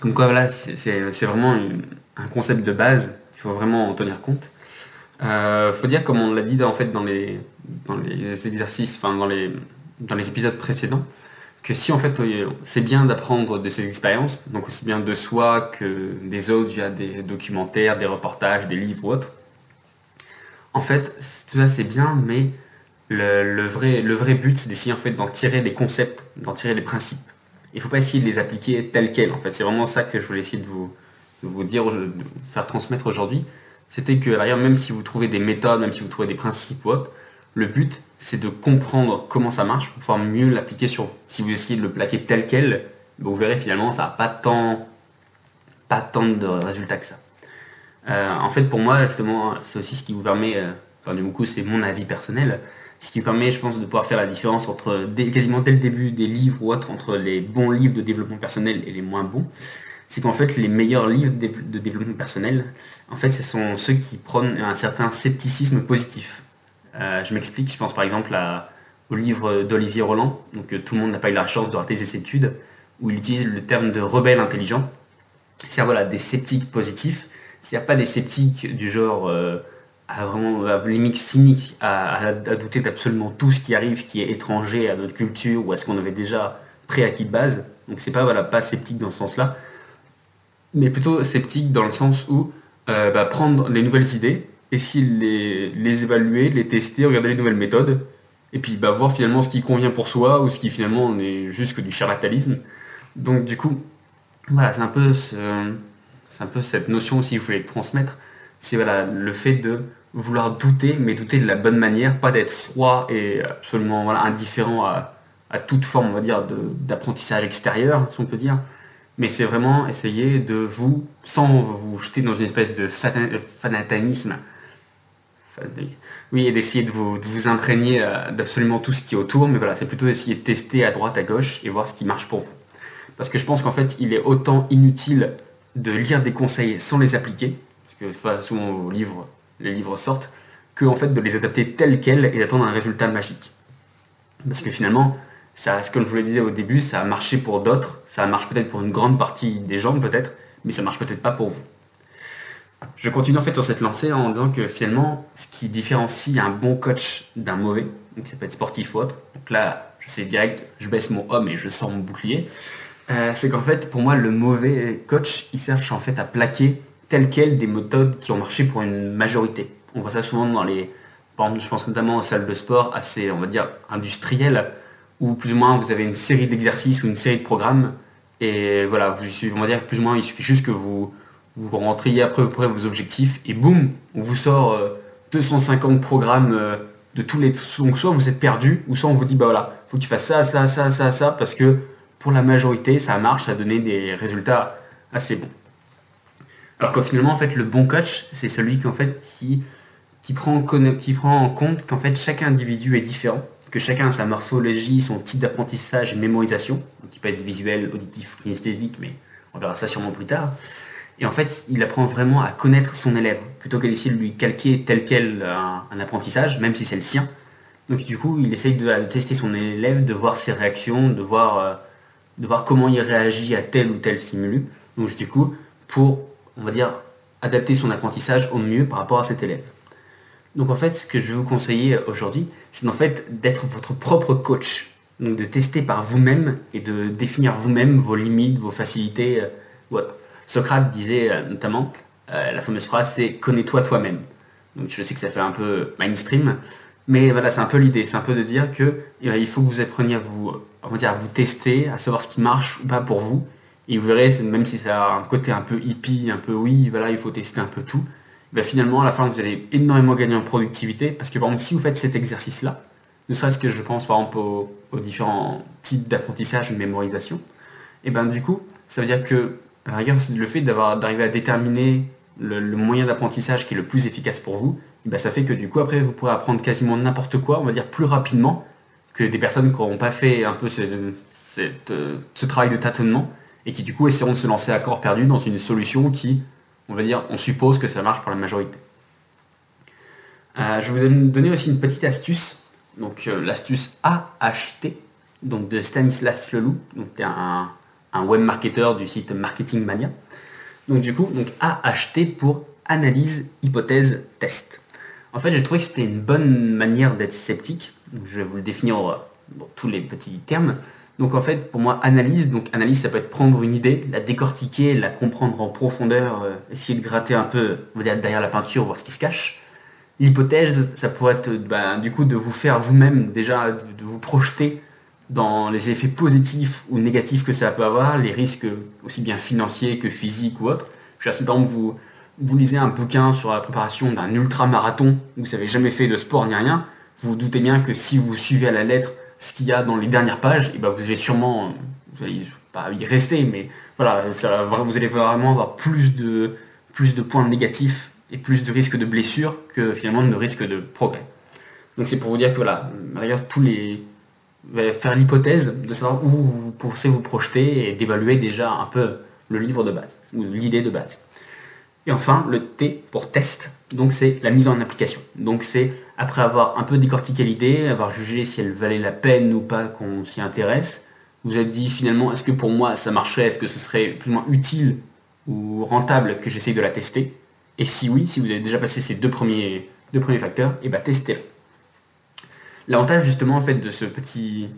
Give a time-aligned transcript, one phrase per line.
[0.00, 1.56] comme quoi, voilà, c'est vraiment
[2.16, 4.50] un concept de base qu'il faut vraiment en tenir compte.
[5.22, 7.40] Euh, faut dire, comme on l'a dit en fait dans les,
[7.86, 9.52] dans les exercices, enfin dans les,
[9.98, 11.04] dans les épisodes précédents,
[11.64, 12.20] que si en fait
[12.62, 16.88] c'est bien d'apprendre de ses expériences, donc aussi bien de soi que des autres via
[16.88, 19.32] des documentaires, des reportages, des livres ou autres,
[20.72, 21.14] en fait
[21.50, 22.50] tout ça c'est bien, mais
[23.08, 26.74] le, vrai, le vrai but, c'est d'essayer en fait d'en tirer des concepts, d'en tirer
[26.74, 27.18] des principes.
[27.74, 29.32] Il ne faut pas essayer de les appliquer tels quels.
[29.32, 30.92] En fait, c'est vraiment ça que je voulais essayer de vous,
[31.42, 32.10] vous dire, de
[32.44, 33.44] faire transmettre aujourd'hui.
[33.88, 36.84] C'était que, d'ailleurs, même si vous trouvez des méthodes, même si vous trouvez des principes
[36.84, 37.10] ou autres,
[37.54, 41.14] le but, c'est de comprendre comment ça marche pour pouvoir mieux l'appliquer sur vous.
[41.28, 42.84] Si vous essayez de le plaquer tel quel,
[43.18, 44.86] vous verrez finalement, ça n'a pas tant,
[45.88, 47.18] pas tant de résultats que ça.
[48.08, 50.70] Euh, en fait, pour moi, justement, c'est aussi ce qui vous permet, euh,
[51.04, 52.60] enfin, du coup, c'est mon avis personnel,
[53.00, 56.10] ce qui permet, je pense, de pouvoir faire la différence entre quasiment dès le début
[56.10, 59.46] des livres ou autres, entre les bons livres de développement personnel et les moins bons.
[60.08, 62.64] C'est qu'en fait, les meilleurs livres de développement personnel,
[63.10, 66.42] en fait, ce sont ceux qui prônent un certain scepticisme positif.
[66.94, 68.36] Euh, je m'explique, je pense par exemple
[69.10, 71.76] au livre d'Olivier Roland, donc euh, tout le monde n'a pas eu la chance de
[71.76, 72.54] rater ses études,
[73.00, 74.90] où il utilise le terme de rebelle intelligent.
[75.58, 77.28] C'est-à-dire voilà, des sceptiques positifs,
[77.62, 79.58] c'est-à-dire pas des sceptiques du genre euh,
[80.08, 84.88] à vraiment à limite cynique à, douter d'absolument tout ce qui arrive qui est étranger
[84.88, 87.66] à notre culture ou à ce qu'on avait déjà préacquis de base.
[87.88, 89.56] Donc c'est pas voilà pas sceptique dans ce sens-là,
[90.74, 92.50] mais plutôt sceptique dans le sens où
[92.88, 97.34] euh, bah, prendre les nouvelles idées, essayer de les, les évaluer, les tester, regarder les
[97.34, 98.00] nouvelles méthodes,
[98.52, 101.48] et puis bah, voir finalement ce qui convient pour soi ou ce qui finalement n'est
[101.48, 102.58] juste que du charlatanisme.
[103.16, 103.82] Donc du coup,
[104.50, 105.36] voilà, c'est un peu c'est
[106.40, 108.16] un peu cette notion aussi qu'il voulait transmettre,
[108.60, 109.82] c'est voilà le fait de
[110.14, 115.14] vouloir douter, mais douter de la bonne manière, pas d'être froid et absolument indifférent à,
[115.66, 116.44] toute forme, on va dire,
[116.80, 118.58] d'apprentissage extérieur, si on peut dire.
[119.16, 124.36] Mais c'est vraiment essayer de vous, sans vous jeter dans une espèce de fanatanisme,
[126.32, 129.48] oui, et d'essayer de vous, de vous imprégner euh, d'absolument tout ce qui est autour,
[129.48, 132.04] mais voilà, c'est plutôt essayer de tester à droite, à gauche et voir ce qui
[132.04, 132.52] marche pour vous.
[133.16, 135.32] Parce que je pense qu'en fait, il est autant inutile
[135.76, 137.56] de lire des conseils sans les appliquer,
[138.00, 139.26] parce que souvent vos livres
[139.60, 140.30] les livres sortent,
[140.74, 143.52] que en fait de les adapter tels quels et d'attendre un résultat magique.
[144.46, 145.16] Parce que finalement,
[145.54, 148.48] ça, comme je vous le disais au début, ça a marché pour d'autres, ça marche
[148.48, 150.32] peut-être pour une grande partie des gens peut-être,
[150.64, 151.62] mais ça marche peut-être pas pour vous.
[152.94, 156.50] je continue en fait sur cette lancée en disant que finalement, ce qui différencie un
[156.50, 157.86] bon coach d'un mauvais,
[158.16, 161.26] donc ça peut être sportif ou autre, donc là, je sais direct, je baisse mon
[161.28, 162.48] homme et je sors mon bouclier,
[163.10, 166.80] euh, c'est qu'en fait, pour moi, le mauvais coach, il cherche en fait à plaquer
[167.08, 169.70] tel quel des méthodes qui ont marché pour une majorité.
[169.94, 170.90] On voit ça souvent dans les,
[171.36, 174.72] par exemple, je pense notamment aux salles de sport assez, on va dire, industrielles,
[175.20, 177.92] où plus ou moins vous avez une série d'exercices ou une série de programmes,
[178.40, 179.24] et voilà, vous,
[179.54, 181.12] on va dire plus ou moins, il suffit juste que vous,
[181.56, 184.78] vous rentriez à peu près vos objectifs, et boum, on vous sort
[185.32, 186.76] 250 euh, programmes euh,
[187.14, 187.52] de tous les...
[187.78, 190.08] Donc soit vous êtes perdu, ou soit on vous dit, bah voilà, faut que tu
[190.08, 191.78] fasses ça, ça, ça, ça, ça, parce que
[192.18, 194.76] pour la majorité, ça marche, ça a donné des résultats
[195.12, 195.48] assez bons.
[196.80, 199.62] Alors que finalement, en fait, le bon coach, c'est celui qui, en fait, qui,
[200.22, 200.62] qui, prend,
[200.98, 205.00] qui prend en compte qu'en fait, chaque individu est différent, que chacun a sa morphologie,
[205.00, 209.12] son type d'apprentissage et mémorisation, qui peut être visuel, auditif kinesthésique, mais
[209.54, 210.52] on verra ça sûrement plus tard.
[211.20, 214.32] Et en fait, il apprend vraiment à connaître son élève, plutôt que d'essayer de lui
[214.34, 217.28] calquer tel quel un, apprentissage, même si c'est le sien.
[217.88, 221.58] Donc du coup, il essaye de, tester son élève, de voir ses réactions, de voir
[221.58, 221.74] euh,
[222.38, 224.64] de voir comment il réagit à tel ou tel stimulus.
[224.96, 225.54] Donc du coup,
[225.88, 226.20] pour,
[226.58, 226.90] on va dire,
[227.42, 229.62] adapter son apprentissage au mieux par rapport à cet élève.
[230.56, 233.94] Donc en fait, ce que je vais vous conseiller aujourd'hui, c'est en fait d'être votre
[233.94, 234.90] propre coach.
[235.20, 239.42] Donc de tester par vous-même et de définir vous-même vos limites, vos facilités.
[239.92, 240.02] Euh,
[240.46, 241.92] Socrate disait euh, notamment,
[242.30, 244.20] euh, la fameuse phrase c'est connais-toi toi-même.
[244.76, 246.56] Donc je sais que ça fait un peu mainstream,
[247.08, 249.66] mais voilà, c'est un peu l'idée, c'est un peu de dire que il faut que
[249.66, 253.20] vous appreniez à vous à vous tester, à savoir ce qui marche ou pas pour
[253.20, 253.46] vous.
[253.88, 256.88] Et vous verrez, même si ça a un côté un peu hippie, un peu oui,
[256.90, 258.04] voilà, il faut tester un peu tout,
[258.52, 261.10] ben finalement, à la fin, vous allez énormément gagner en productivité.
[261.10, 262.82] Parce que par exemple, si vous faites cet exercice-là,
[263.28, 267.40] ne serait-ce que je pense par exemple aux, différents types d'apprentissage, de mémorisation,
[268.04, 271.28] et ben du coup, ça veut dire que à la rigueur, le fait d'arriver à
[271.28, 272.04] déterminer
[272.38, 275.68] le, moyen d'apprentissage qui est le plus efficace pour vous, ben ça fait que du
[275.68, 278.66] coup, après, vous pourrez apprendre quasiment n'importe quoi, on va dire plus rapidement,
[279.14, 280.82] que des personnes qui n'auront pas fait un peu ce,
[282.34, 283.30] ce, travail de tâtonnement
[283.68, 286.40] et qui du coup essaieront de se lancer à corps perdu dans une solution qui,
[286.88, 288.78] on va dire, on suppose que ça marche pour la majorité.
[290.58, 292.60] Euh, je vous donner aussi une petite astuce,
[292.96, 294.94] donc euh, l'astuce AHT,
[295.42, 297.70] donc de Stanislas Leloup, donc un,
[298.14, 300.08] un web marketeur du site Marketing Mania.
[300.88, 304.80] Donc du coup, donc AHT pour analyse, hypothèse, test.
[305.34, 307.92] En fait, j'ai trouvé que c'était une bonne manière d'être sceptique
[308.24, 309.20] je vais vous le définir
[309.56, 310.76] dans tous les petits termes.
[311.18, 314.20] Donc en fait, pour moi, analyse, donc analyse, ça peut être prendre une idée, la
[314.20, 318.96] décortiquer, la comprendre en profondeur, euh, essayer de gratter un peu, derrière la peinture, voir
[318.96, 319.60] ce qui se cache.
[320.20, 324.80] L'hypothèse, ça pourrait être bah, du coup de vous faire vous-même déjà, de vous projeter
[325.30, 328.66] dans les effets positifs ou négatifs que ça peut avoir, les risques
[329.04, 330.86] aussi bien financiers que physiques ou autres.
[331.20, 331.96] Sais, par exemple,
[332.38, 336.46] vous, lisez un bouquin sur la préparation d'un ultra-marathon, vous n'avez jamais fait de sport
[336.46, 336.86] ni rien,
[337.22, 339.96] vous doutez bien que si vous suivez à la lettre ce qu'il y a dans
[339.96, 341.74] les dernières pages, et eh ben vous allez sûrement,
[342.14, 342.42] vous allez
[342.72, 346.56] pas y rester, mais voilà, vous allez vraiment avoir plus de,
[346.92, 350.78] plus de points négatifs et plus de risques de blessures que finalement de risques de
[350.80, 351.24] progrès.
[351.96, 354.02] Donc c'est pour vous dire que voilà, regarde tous les,
[354.92, 359.18] faire l'hypothèse de savoir où vous pensez vous projeter et d'évaluer déjà un peu
[359.48, 361.24] le livre de base ou l'idée de base.
[362.06, 365.20] Et enfin, le T pour test, donc c'est la mise en application.
[365.36, 369.54] Donc c'est après avoir un peu décortiqué l'idée, avoir jugé si elle valait la peine
[369.54, 371.04] ou pas qu'on s'y intéresse,
[371.44, 374.30] vous avez dit finalement est-ce que pour moi ça marcherait, est-ce que ce serait plus
[374.30, 374.98] ou moins utile
[375.46, 377.34] ou rentable que j'essaye de la tester?
[377.78, 380.88] Et si oui, si vous avez déjà passé ces deux premiers, deux premiers facteurs, eh
[380.88, 381.38] bien testez-la.
[382.88, 384.68] L'avantage justement en fait de ce petit,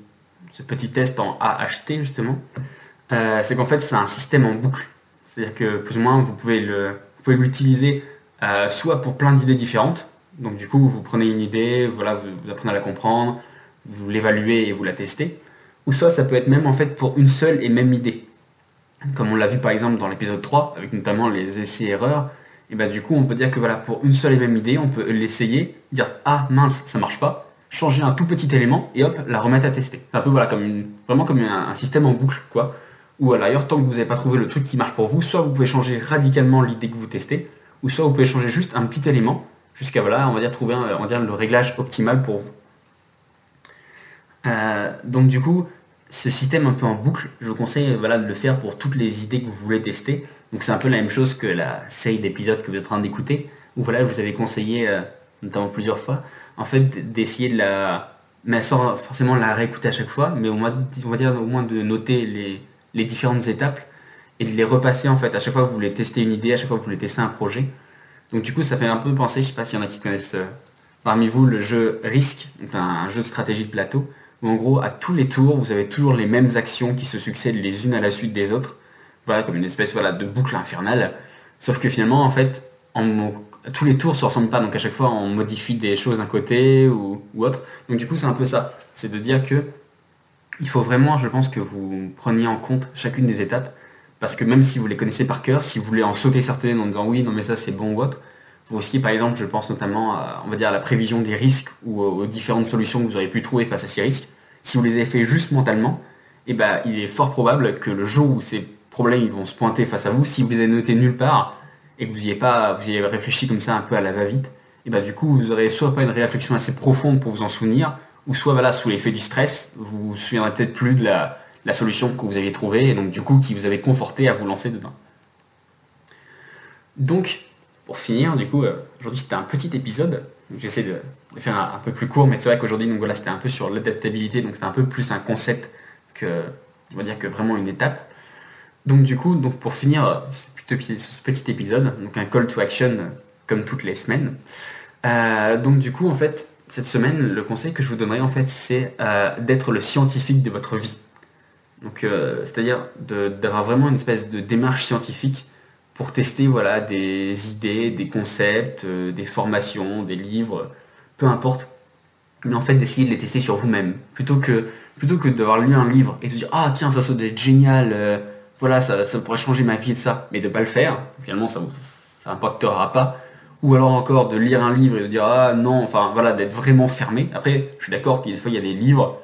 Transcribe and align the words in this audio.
ce 0.52 0.62
petit 0.62 0.90
test 0.90 1.18
en 1.20 1.38
AHT 1.40 2.00
justement, 2.00 2.38
euh, 3.12 3.40
c'est 3.44 3.56
qu'en 3.56 3.64
fait 3.64 3.80
c'est 3.80 3.94
un 3.94 4.06
système 4.06 4.44
en 4.44 4.52
boucle. 4.52 4.87
C'est-à-dire 5.26 5.54
que 5.54 5.76
plus 5.78 5.97
ou 5.97 6.00
moins 6.00 6.20
vous 6.20 6.35
pouvez 6.35 6.61
le 6.61 6.88
vous 7.16 7.23
pouvez 7.23 7.37
l'utiliser 7.37 8.04
euh, 8.42 8.68
soit 8.68 9.00
pour 9.00 9.16
plein 9.16 9.32
d'idées 9.32 9.54
différentes. 9.54 10.06
Donc 10.40 10.56
du 10.56 10.68
coup, 10.68 10.88
vous 10.88 11.02
prenez 11.02 11.28
une 11.28 11.40
idée, 11.40 11.87
voilà, 11.87 12.14
vous, 12.14 12.50
apprenez 12.50 12.70
à 12.70 12.75
la 12.75 12.80
comprendre, 12.80 13.40
vous 13.87 14.09
l'évaluez 14.09 14.68
et 14.68 14.73
vous 14.73 14.82
la 14.82 14.92
testez. 14.92 15.38
Ou 15.87 15.92
soit 15.92 16.11
ça 16.11 16.25
peut 16.25 16.35
être 16.35 16.49
même 16.49 16.66
en 16.66 16.73
fait 16.73 16.97
pour 16.97 17.16
une 17.18 17.28
seule 17.28 17.62
et 17.62 17.68
même 17.68 17.92
idée. 17.92 18.26
Comme 19.14 19.32
on 19.32 19.37
l'a 19.37 19.47
vu 19.47 19.59
par 19.59 19.70
exemple 19.70 19.99
dans 19.99 20.09
l'épisode 20.09 20.42
3, 20.42 20.75
avec 20.76 20.92
notamment 20.92 21.28
les 21.28 21.61
essais-erreurs, 21.61 22.30
et 22.70 22.75
bah 22.75 22.87
du 22.87 23.02
coup 23.02 23.14
on 23.14 23.25
peut 23.25 23.35
dire 23.35 23.50
que 23.50 23.59
voilà, 23.59 23.76
pour 23.76 24.04
une 24.04 24.12
seule 24.12 24.32
et 24.32 24.37
même 24.37 24.56
idée, 24.56 24.78
on 24.78 24.88
peut 24.88 25.11
l'essayer, 25.11 25.76
dire 25.92 26.11
ah 26.25 26.47
mince, 26.50 26.82
ça 26.87 26.99
marche 26.99 27.18
pas, 27.18 27.50
changer 27.70 28.02
un 28.02 28.12
tout 28.12 28.26
petit 28.26 28.54
élément 28.54 28.90
et 28.94 29.04
hop, 29.04 29.18
la 29.26 29.40
remettre 29.40 29.66
à 29.66 29.70
tester. 29.70 30.02
C'est 30.11 30.16
un 30.16 30.20
peu 30.20 30.30
comme 30.30 30.85
vraiment 31.06 31.25
comme 31.25 31.40
un, 31.40 31.75
système 31.75 32.06
en 32.06 32.12
boucle, 32.12 32.42
quoi 32.50 32.75
ou 33.20 33.35
à 33.35 33.38
l'ailleurs, 33.38 33.66
tant 33.66 33.76
que 33.76 33.82
vous 33.82 33.92
n'avez 33.92 34.06
pas 34.06 34.16
trouvé 34.16 34.38
le 34.38 34.49
truc 34.49 34.64
qui 34.64 34.78
marche 34.78 34.92
pour 34.92 35.06
vous, 35.06 35.20
soit 35.20 35.42
vous 35.42 35.50
pouvez 35.50 35.66
changer 35.66 35.99
radicalement 35.99 36.62
l'idée 36.62 36.88
que 36.88 36.97
vous 36.97 37.06
testez, 37.06 37.50
ou 37.82 37.90
soit 37.90 38.04
vous 38.04 38.12
pouvez 38.12 38.25
changer 38.25 38.49
juste 38.49 38.75
un 38.75 38.87
petit 38.87 39.06
élément, 39.09 39.47
jusqu'à 39.75 40.00
voilà, 40.00 40.29
on 40.29 40.33
va 40.33 40.41
dire 40.41 40.53
trouver 40.53 40.75
on 40.75 41.19
le 41.19 41.33
réglage 41.33 41.75
optimal 41.79 42.23
pour 42.23 42.39
vous. 42.39 42.50
Euh, 44.47 44.93
donc 45.05 45.29
du 45.29 45.41
coup, 45.41 45.67
ce 46.11 46.31
système 46.31 46.67
un 46.67 46.73
peu 46.73 46.87
en 46.87 46.95
boucle, 46.95 47.31
je 47.41 47.49
vous 47.49 47.55
conseille 47.55 47.95
voilà, 47.95 48.19
de 48.19 48.27
le 48.27 48.35
faire 48.35 48.59
pour 48.59 48.79
toutes 48.79 48.97
les 48.97 49.25
idées 49.25 49.41
que 49.41 49.47
vous 49.47 49.53
voulez 49.53 49.83
tester. 49.83 50.27
Donc 50.53 50.65
c'est 50.65 50.73
un 50.73 50.79
peu 50.79 50.89
la 50.89 50.97
même 50.97 51.11
chose 51.11 51.35
que 51.35 51.47
la 51.47 51.89
série 51.89 52.19
d'épisodes 52.19 52.62
que 52.62 52.71
vous 52.71 52.77
êtes 52.77 52.87
en 52.87 52.89
train 52.89 53.00
d'écouter, 53.00 53.49
où 53.77 53.83
voilà, 53.83 54.03
vous 54.03 54.19
avez 54.19 54.35
conseillé, 54.35 54.89
euh, 54.89 55.00
notamment 55.43 55.69
plusieurs 55.69 55.99
fois, 55.99 56.23
en 56.57 56.65
fait 56.65 57.12
d'essayer 57.12 57.49
de 57.49 57.59
la... 57.59 58.19
mais 58.45 58.62
sans 58.62 58.97
forcément 58.97 59.37
la 59.37 59.55
réécouter 59.55 59.89
à 59.89 59.93
chaque 59.93 60.09
fois, 60.09 60.31
mais 60.31 60.49
au 60.49 60.55
moins, 60.55 60.75
on 61.05 61.09
va 61.09 61.17
dire 61.17 61.41
au 61.41 61.47
moins 61.47 61.62
de 61.62 61.83
noter 61.83 62.27
les, 62.27 62.61
les 62.95 63.05
différentes 63.05 63.47
étapes 63.47 63.81
et 64.41 64.45
de 64.45 64.50
les 64.50 64.65
repasser 64.65 65.09
en 65.09 65.17
fait 65.17 65.35
à 65.35 65.41
chaque 65.41 65.53
fois 65.53 65.62
que 65.62 65.69
vous 65.69 65.75
voulez 65.75 65.93
tester 65.93 66.23
une 66.23 66.33
idée, 66.33 66.53
à 66.53 66.57
chaque 66.57 66.69
fois 66.69 66.77
que 66.77 66.81
vous 66.81 66.87
voulez 66.87 66.99
tester 66.99 67.21
un 67.21 67.29
projet, 67.29 67.67
Donc 68.32 68.42
du 68.42 68.52
coup, 68.52 68.62
ça 68.62 68.76
fait 68.76 68.87
un 68.87 68.96
peu 68.96 69.14
penser, 69.14 69.42
je 69.42 69.49
sais 69.49 69.54
pas 69.54 69.64
s'il 69.64 69.78
y 69.78 69.82
en 69.82 69.84
a 69.84 69.88
qui 69.88 69.99
connaissent 69.99 70.34
euh, 70.34 70.46
parmi 71.02 71.28
vous 71.28 71.46
le 71.46 71.60
jeu 71.60 72.00
Risk, 72.04 72.49
un, 72.72 73.08
jeu 73.08 73.18
de 73.18 73.22
stratégie 73.22 73.64
de 73.64 73.70
plateau, 73.70 74.08
où 74.42 74.49
en 74.49 74.54
gros, 74.54 74.80
à 74.80 74.90
tous 74.90 75.14
les 75.14 75.28
tours, 75.28 75.56
vous 75.56 75.72
avez 75.72 75.88
toujours 75.88 76.14
les 76.14 76.26
mêmes 76.26 76.50
actions 76.56 76.94
qui 76.94 77.06
se 77.06 77.18
succèdent 77.18 77.60
les 77.60 77.87
unes 77.87 77.94
à 77.94 78.00
la 78.00 78.10
suite 78.10 78.32
des 78.32 78.52
autres. 78.52 78.76
Voilà, 79.26 79.42
comme 79.42 79.56
une 79.56 79.64
espèce 79.64 79.94
de 79.94 80.25
boucle 80.25 80.56
infernale. 80.56 81.12
Sauf 81.58 81.78
que 81.78 81.88
finalement, 81.88 82.22
en 82.22 82.30
fait, 82.30 82.62
en, 82.94 83.32
tous 83.72 83.84
les 83.84 83.99
tours 83.99 84.16
se 84.16 84.25
ressemblent 84.25 84.49
pas, 84.49 84.60
donc 84.60 84.75
à 84.75 84.78
chaque 84.78 84.92
fois 84.92 85.10
on 85.10 85.28
modifie 85.28 85.75
des 85.75 85.96
choses 85.96 86.18
d'un 86.18 86.26
côté 86.26 86.88
ou, 86.88 87.22
ou, 87.34 87.44
autre. 87.44 87.60
Donc 87.88 87.99
du 87.99 88.06
coup 88.06 88.16
c'est 88.16 88.26
un 88.26 88.32
peu 88.32 88.46
ça, 88.46 88.72
c'est 88.94 89.10
de 89.10 89.18
dire 89.18 89.42
que 89.42 89.64
il 90.60 90.68
faut 90.68 90.82
vraiment, 90.82 91.18
je 91.18 91.28
pense, 91.28 91.49
que 91.49 91.60
vous 91.60 92.12
preniez 92.16 92.46
en 92.46 92.56
compte 92.56 92.88
chacune 92.94 93.26
des 93.26 93.40
étapes, 93.40 93.75
parce 94.21 94.37
que 94.37 94.45
même 94.45 94.62
si 94.62 94.79
vous 94.79 94.87
les 94.87 94.97
connaissez 94.97 95.27
par 95.27 95.43
cœur, 95.43 95.65
si 95.65 95.79
vous 95.79 95.85
voulez 95.87 96.03
en 96.03 96.12
sauter 96.12 96.43
certaines 96.43 96.79
en 96.79 96.87
disant 96.87 97.07
oui, 97.07 97.23
non 97.23 97.33
mais 97.33 97.43
ça 97.43 97.57
c'est 97.57 97.73
bon 97.73 97.95
ou 97.95 98.03
autre, 98.03 98.21
vous 98.69 98.77
risquez 98.77 99.00
par 99.00 99.11
exemple, 99.11 99.37
je 99.37 99.47
pense 99.47 99.69
notamment 99.71 100.15
à, 100.15 100.45
dire, 100.57 100.71
la 100.71 100.79
prévision 100.79 101.21
des 101.21 101.35
risques 101.35 101.71
ou 101.85 102.03
aux 102.03 102.27
différentes 102.27 102.67
solutions 102.67 103.00
que 103.00 103.07
vous 103.07 103.17
auriez 103.17 103.29
pu 103.29 103.43
trouver 103.43 103.65
face 103.65 103.83
à 103.83 103.89
ces 103.89 104.03
risques, 104.03 104.29
si 104.62 104.77
vous 104.77 104.85
les 104.85 104.93
avez 104.93 105.07
fait 105.07 105.25
juste 105.25 105.50
mentalement, 105.50 106.00
eh 106.47 106.55
ben, 106.55 106.81
il 106.85 106.99
est 107.00 107.09
fort 107.09 107.33
probable 107.33 107.79
que 107.79 107.91
le 107.91 108.05
jour 108.05 108.31
où 108.31 108.41
ces 108.41 108.69
problèmes 108.91 109.27
vont 109.29 109.47
se 109.47 109.55
pointer 109.55 109.87
face 109.87 110.07
à 110.07 110.11
vous, 110.11 110.25
si 110.25 110.43
vous 110.43 110.50
les 110.50 110.59
avez 110.59 110.67
notés 110.69 110.95
nulle 110.95 111.17
part, 111.17 111.57
et 111.99 112.07
que 112.07 112.12
vous 112.12 112.27
y 112.27 112.31
avez 112.31 112.39
pas, 112.39 112.75
vous 112.75 112.91
y 112.91 112.97
avez 112.97 113.07
réfléchi 113.07 113.49
comme 113.49 113.61
ça 113.61 113.77
un 113.77 113.81
peu 113.81 113.97
à 113.97 114.00
la 114.00 114.12
va-vite, 114.12 114.53
et 114.87 114.91
ben 114.91 115.03
du 115.03 115.15
coup 115.15 115.29
vous 115.29 115.50
aurez 115.50 115.69
soit 115.69 115.95
pas 115.95 116.03
une 116.03 116.11
réflexion 116.11 116.55
assez 116.55 116.75
profonde 116.75 117.21
pour 117.21 117.33
vous 117.33 117.43
en 117.43 117.49
souvenir, 117.49 117.99
ou 118.27 118.35
soit 118.35 118.53
voilà, 118.53 118.73
sous 118.73 118.91
l'effet 118.91 119.12
du 119.12 119.19
stress, 119.19 119.73
vous 119.77 120.11
vous 120.11 120.17
souviendrez 120.17 120.55
peut-être 120.55 120.73
plus 120.73 120.95
de 120.95 121.05
la, 121.05 121.39
solution 121.75 122.14
que 122.14 122.25
vous 122.25 122.37
aviez 122.37 122.52
trouvée, 122.52 122.88
et 122.88 122.95
donc 122.95 123.11
du 123.11 123.23
coup 123.23 123.38
qui 123.38 123.55
vous 123.55 123.67
avait 123.67 123.81
conforté 123.81 124.29
à 124.29 124.33
vous 124.33 124.47
lancer 124.47 124.71
dedans. 124.71 124.93
Donc, 126.97 127.40
pour 127.87 127.99
finir, 127.99 128.37
du 128.37 128.47
coup, 128.47 128.64
euh, 128.64 128.76
aujourd'hui 129.00 129.21
c'était 129.21 129.35
un 129.35 129.43
petit 129.43 129.75
épisode, 129.76 130.25
j'essaie 130.57 130.83
de, 130.83 130.97
faire 131.38 131.57
un, 131.57 131.79
peu 131.79 131.93
plus 131.93 132.09
court, 132.09 132.26
mais 132.26 132.38
c'est 132.38 132.49
vrai 132.49 132.59
qu'aujourd'hui, 132.59 132.88
donc 132.88 132.99
voilà, 132.99 133.14
c'était 133.14 133.31
un 133.31 133.38
peu 133.38 133.49
sur 133.49 133.71
l'adaptabilité, 133.71 134.43
donc 134.43 134.55
c'était 134.55 134.67
un 134.67 134.73
peu 134.73 134.85
plus 134.85 135.11
un 135.11 135.19
concept 135.19 135.71
que, 136.14 136.43
je 136.95 137.00
dire 137.02 137.19
que 137.19 137.26
vraiment 137.26 137.57
une 137.57 137.69
étape. 137.69 138.11
Donc 138.87 139.02
du 139.02 139.17
coup, 139.17 139.35
donc 139.35 139.59
pour 139.59 139.75
finir 139.75 140.07
euh, 140.07 140.17
ce 140.67 141.21
petit 141.23 141.50
épisode, 141.50 142.00
donc 142.02 142.17
un 142.17 142.25
call 142.25 142.47
to 142.47 142.61
action 142.61 142.90
euh, 142.90 143.09
comme 143.47 143.64
toutes 143.64 143.83
les 143.83 143.95
semaines. 143.95 144.35
donc 145.62 145.79
du 145.79 145.93
coup, 145.93 146.09
en 146.09 146.14
fait, 146.14 146.49
cette 146.69 146.87
semaine, 146.87 147.19
le 147.19 147.43
conseil 147.43 147.73
que 147.73 147.83
je 147.83 147.88
vous 147.88 147.97
donnerai 147.97 148.21
en 148.21 148.29
fait, 148.29 148.49
c'est 148.49 148.95
d'être 149.40 149.73
le 149.73 149.81
scientifique 149.81 150.43
de 150.43 150.50
votre 150.50 150.76
vie. 150.76 150.99
Donc, 151.82 152.04
euh, 152.04 152.44
c'est-à-dire 152.44 152.87
d'avoir 152.99 153.64
vraiment 153.64 153.88
une 153.88 153.94
espèce 153.94 154.28
de 154.28 154.40
démarche 154.40 154.84
scientifique 154.84 155.46
pour 155.94 156.12
tester 156.12 156.46
voilà, 156.46 156.80
des 156.80 157.50
idées, 157.50 157.90
des 157.90 158.08
concepts, 158.08 158.84
euh, 158.84 159.12
des 159.12 159.25
formations, 159.25 160.02
des 160.02 160.16
livres, 160.16 160.70
peu 161.16 161.26
importe. 161.26 161.68
Mais 162.44 162.54
en 162.54 162.60
fait, 162.60 162.75
d'essayer 162.75 163.06
de 163.06 163.10
les 163.10 163.18
tester 163.18 163.40
sur 163.40 163.56
vous-même. 163.56 163.94
Plutôt 164.14 164.37
que, 164.37 164.68
plutôt 164.96 165.18
que 165.18 165.28
d'avoir 165.28 165.58
lu 165.58 165.75
un 165.75 165.88
livre 165.88 166.18
et 166.22 166.28
de 166.28 166.34
dire 166.34 166.49
Ah, 166.52 166.72
tiens, 166.75 166.90
ça, 166.90 167.02
ça 167.02 167.12
doit 167.12 167.26
être 167.26 167.38
génial, 167.38 168.22
voilà, 168.58 168.80
ça, 168.80 169.04
ça, 169.04 169.18
pourrait 169.18 169.38
changer 169.38 169.64
ma 169.64 169.76
vie 169.76 169.92
et 169.92 169.94
ça. 169.94 170.28
Mais 170.32 170.40
de 170.40 170.49
ne 170.49 170.52
pas 170.52 170.60
le 170.60 170.66
faire, 170.66 171.00
finalement, 171.20 171.49
ça 171.49 171.60
n'impactera 172.26 172.92
pas 172.92 173.20
ou 173.62 173.75
alors 173.75 173.92
encore 173.92 174.28
de 174.28 174.37
lire 174.37 174.64
un 174.64 174.72
livre 174.72 174.96
et 174.96 175.02
de 175.02 175.06
dire 175.06 175.25
ah 175.25 175.54
non, 175.54 175.82
enfin 175.82 176.10
voilà, 176.12 176.32
d'être 176.32 176.52
vraiment 176.52 176.88
fermé. 176.88 177.28
Après, 177.34 177.68
je 177.78 177.84
suis 177.84 177.90
d'accord 177.90 178.22
qu'il 178.22 178.37
fois 178.37 178.50
il 178.50 178.54
y 178.54 178.58
a 178.58 178.62
des 178.62 178.72
livres 178.72 179.20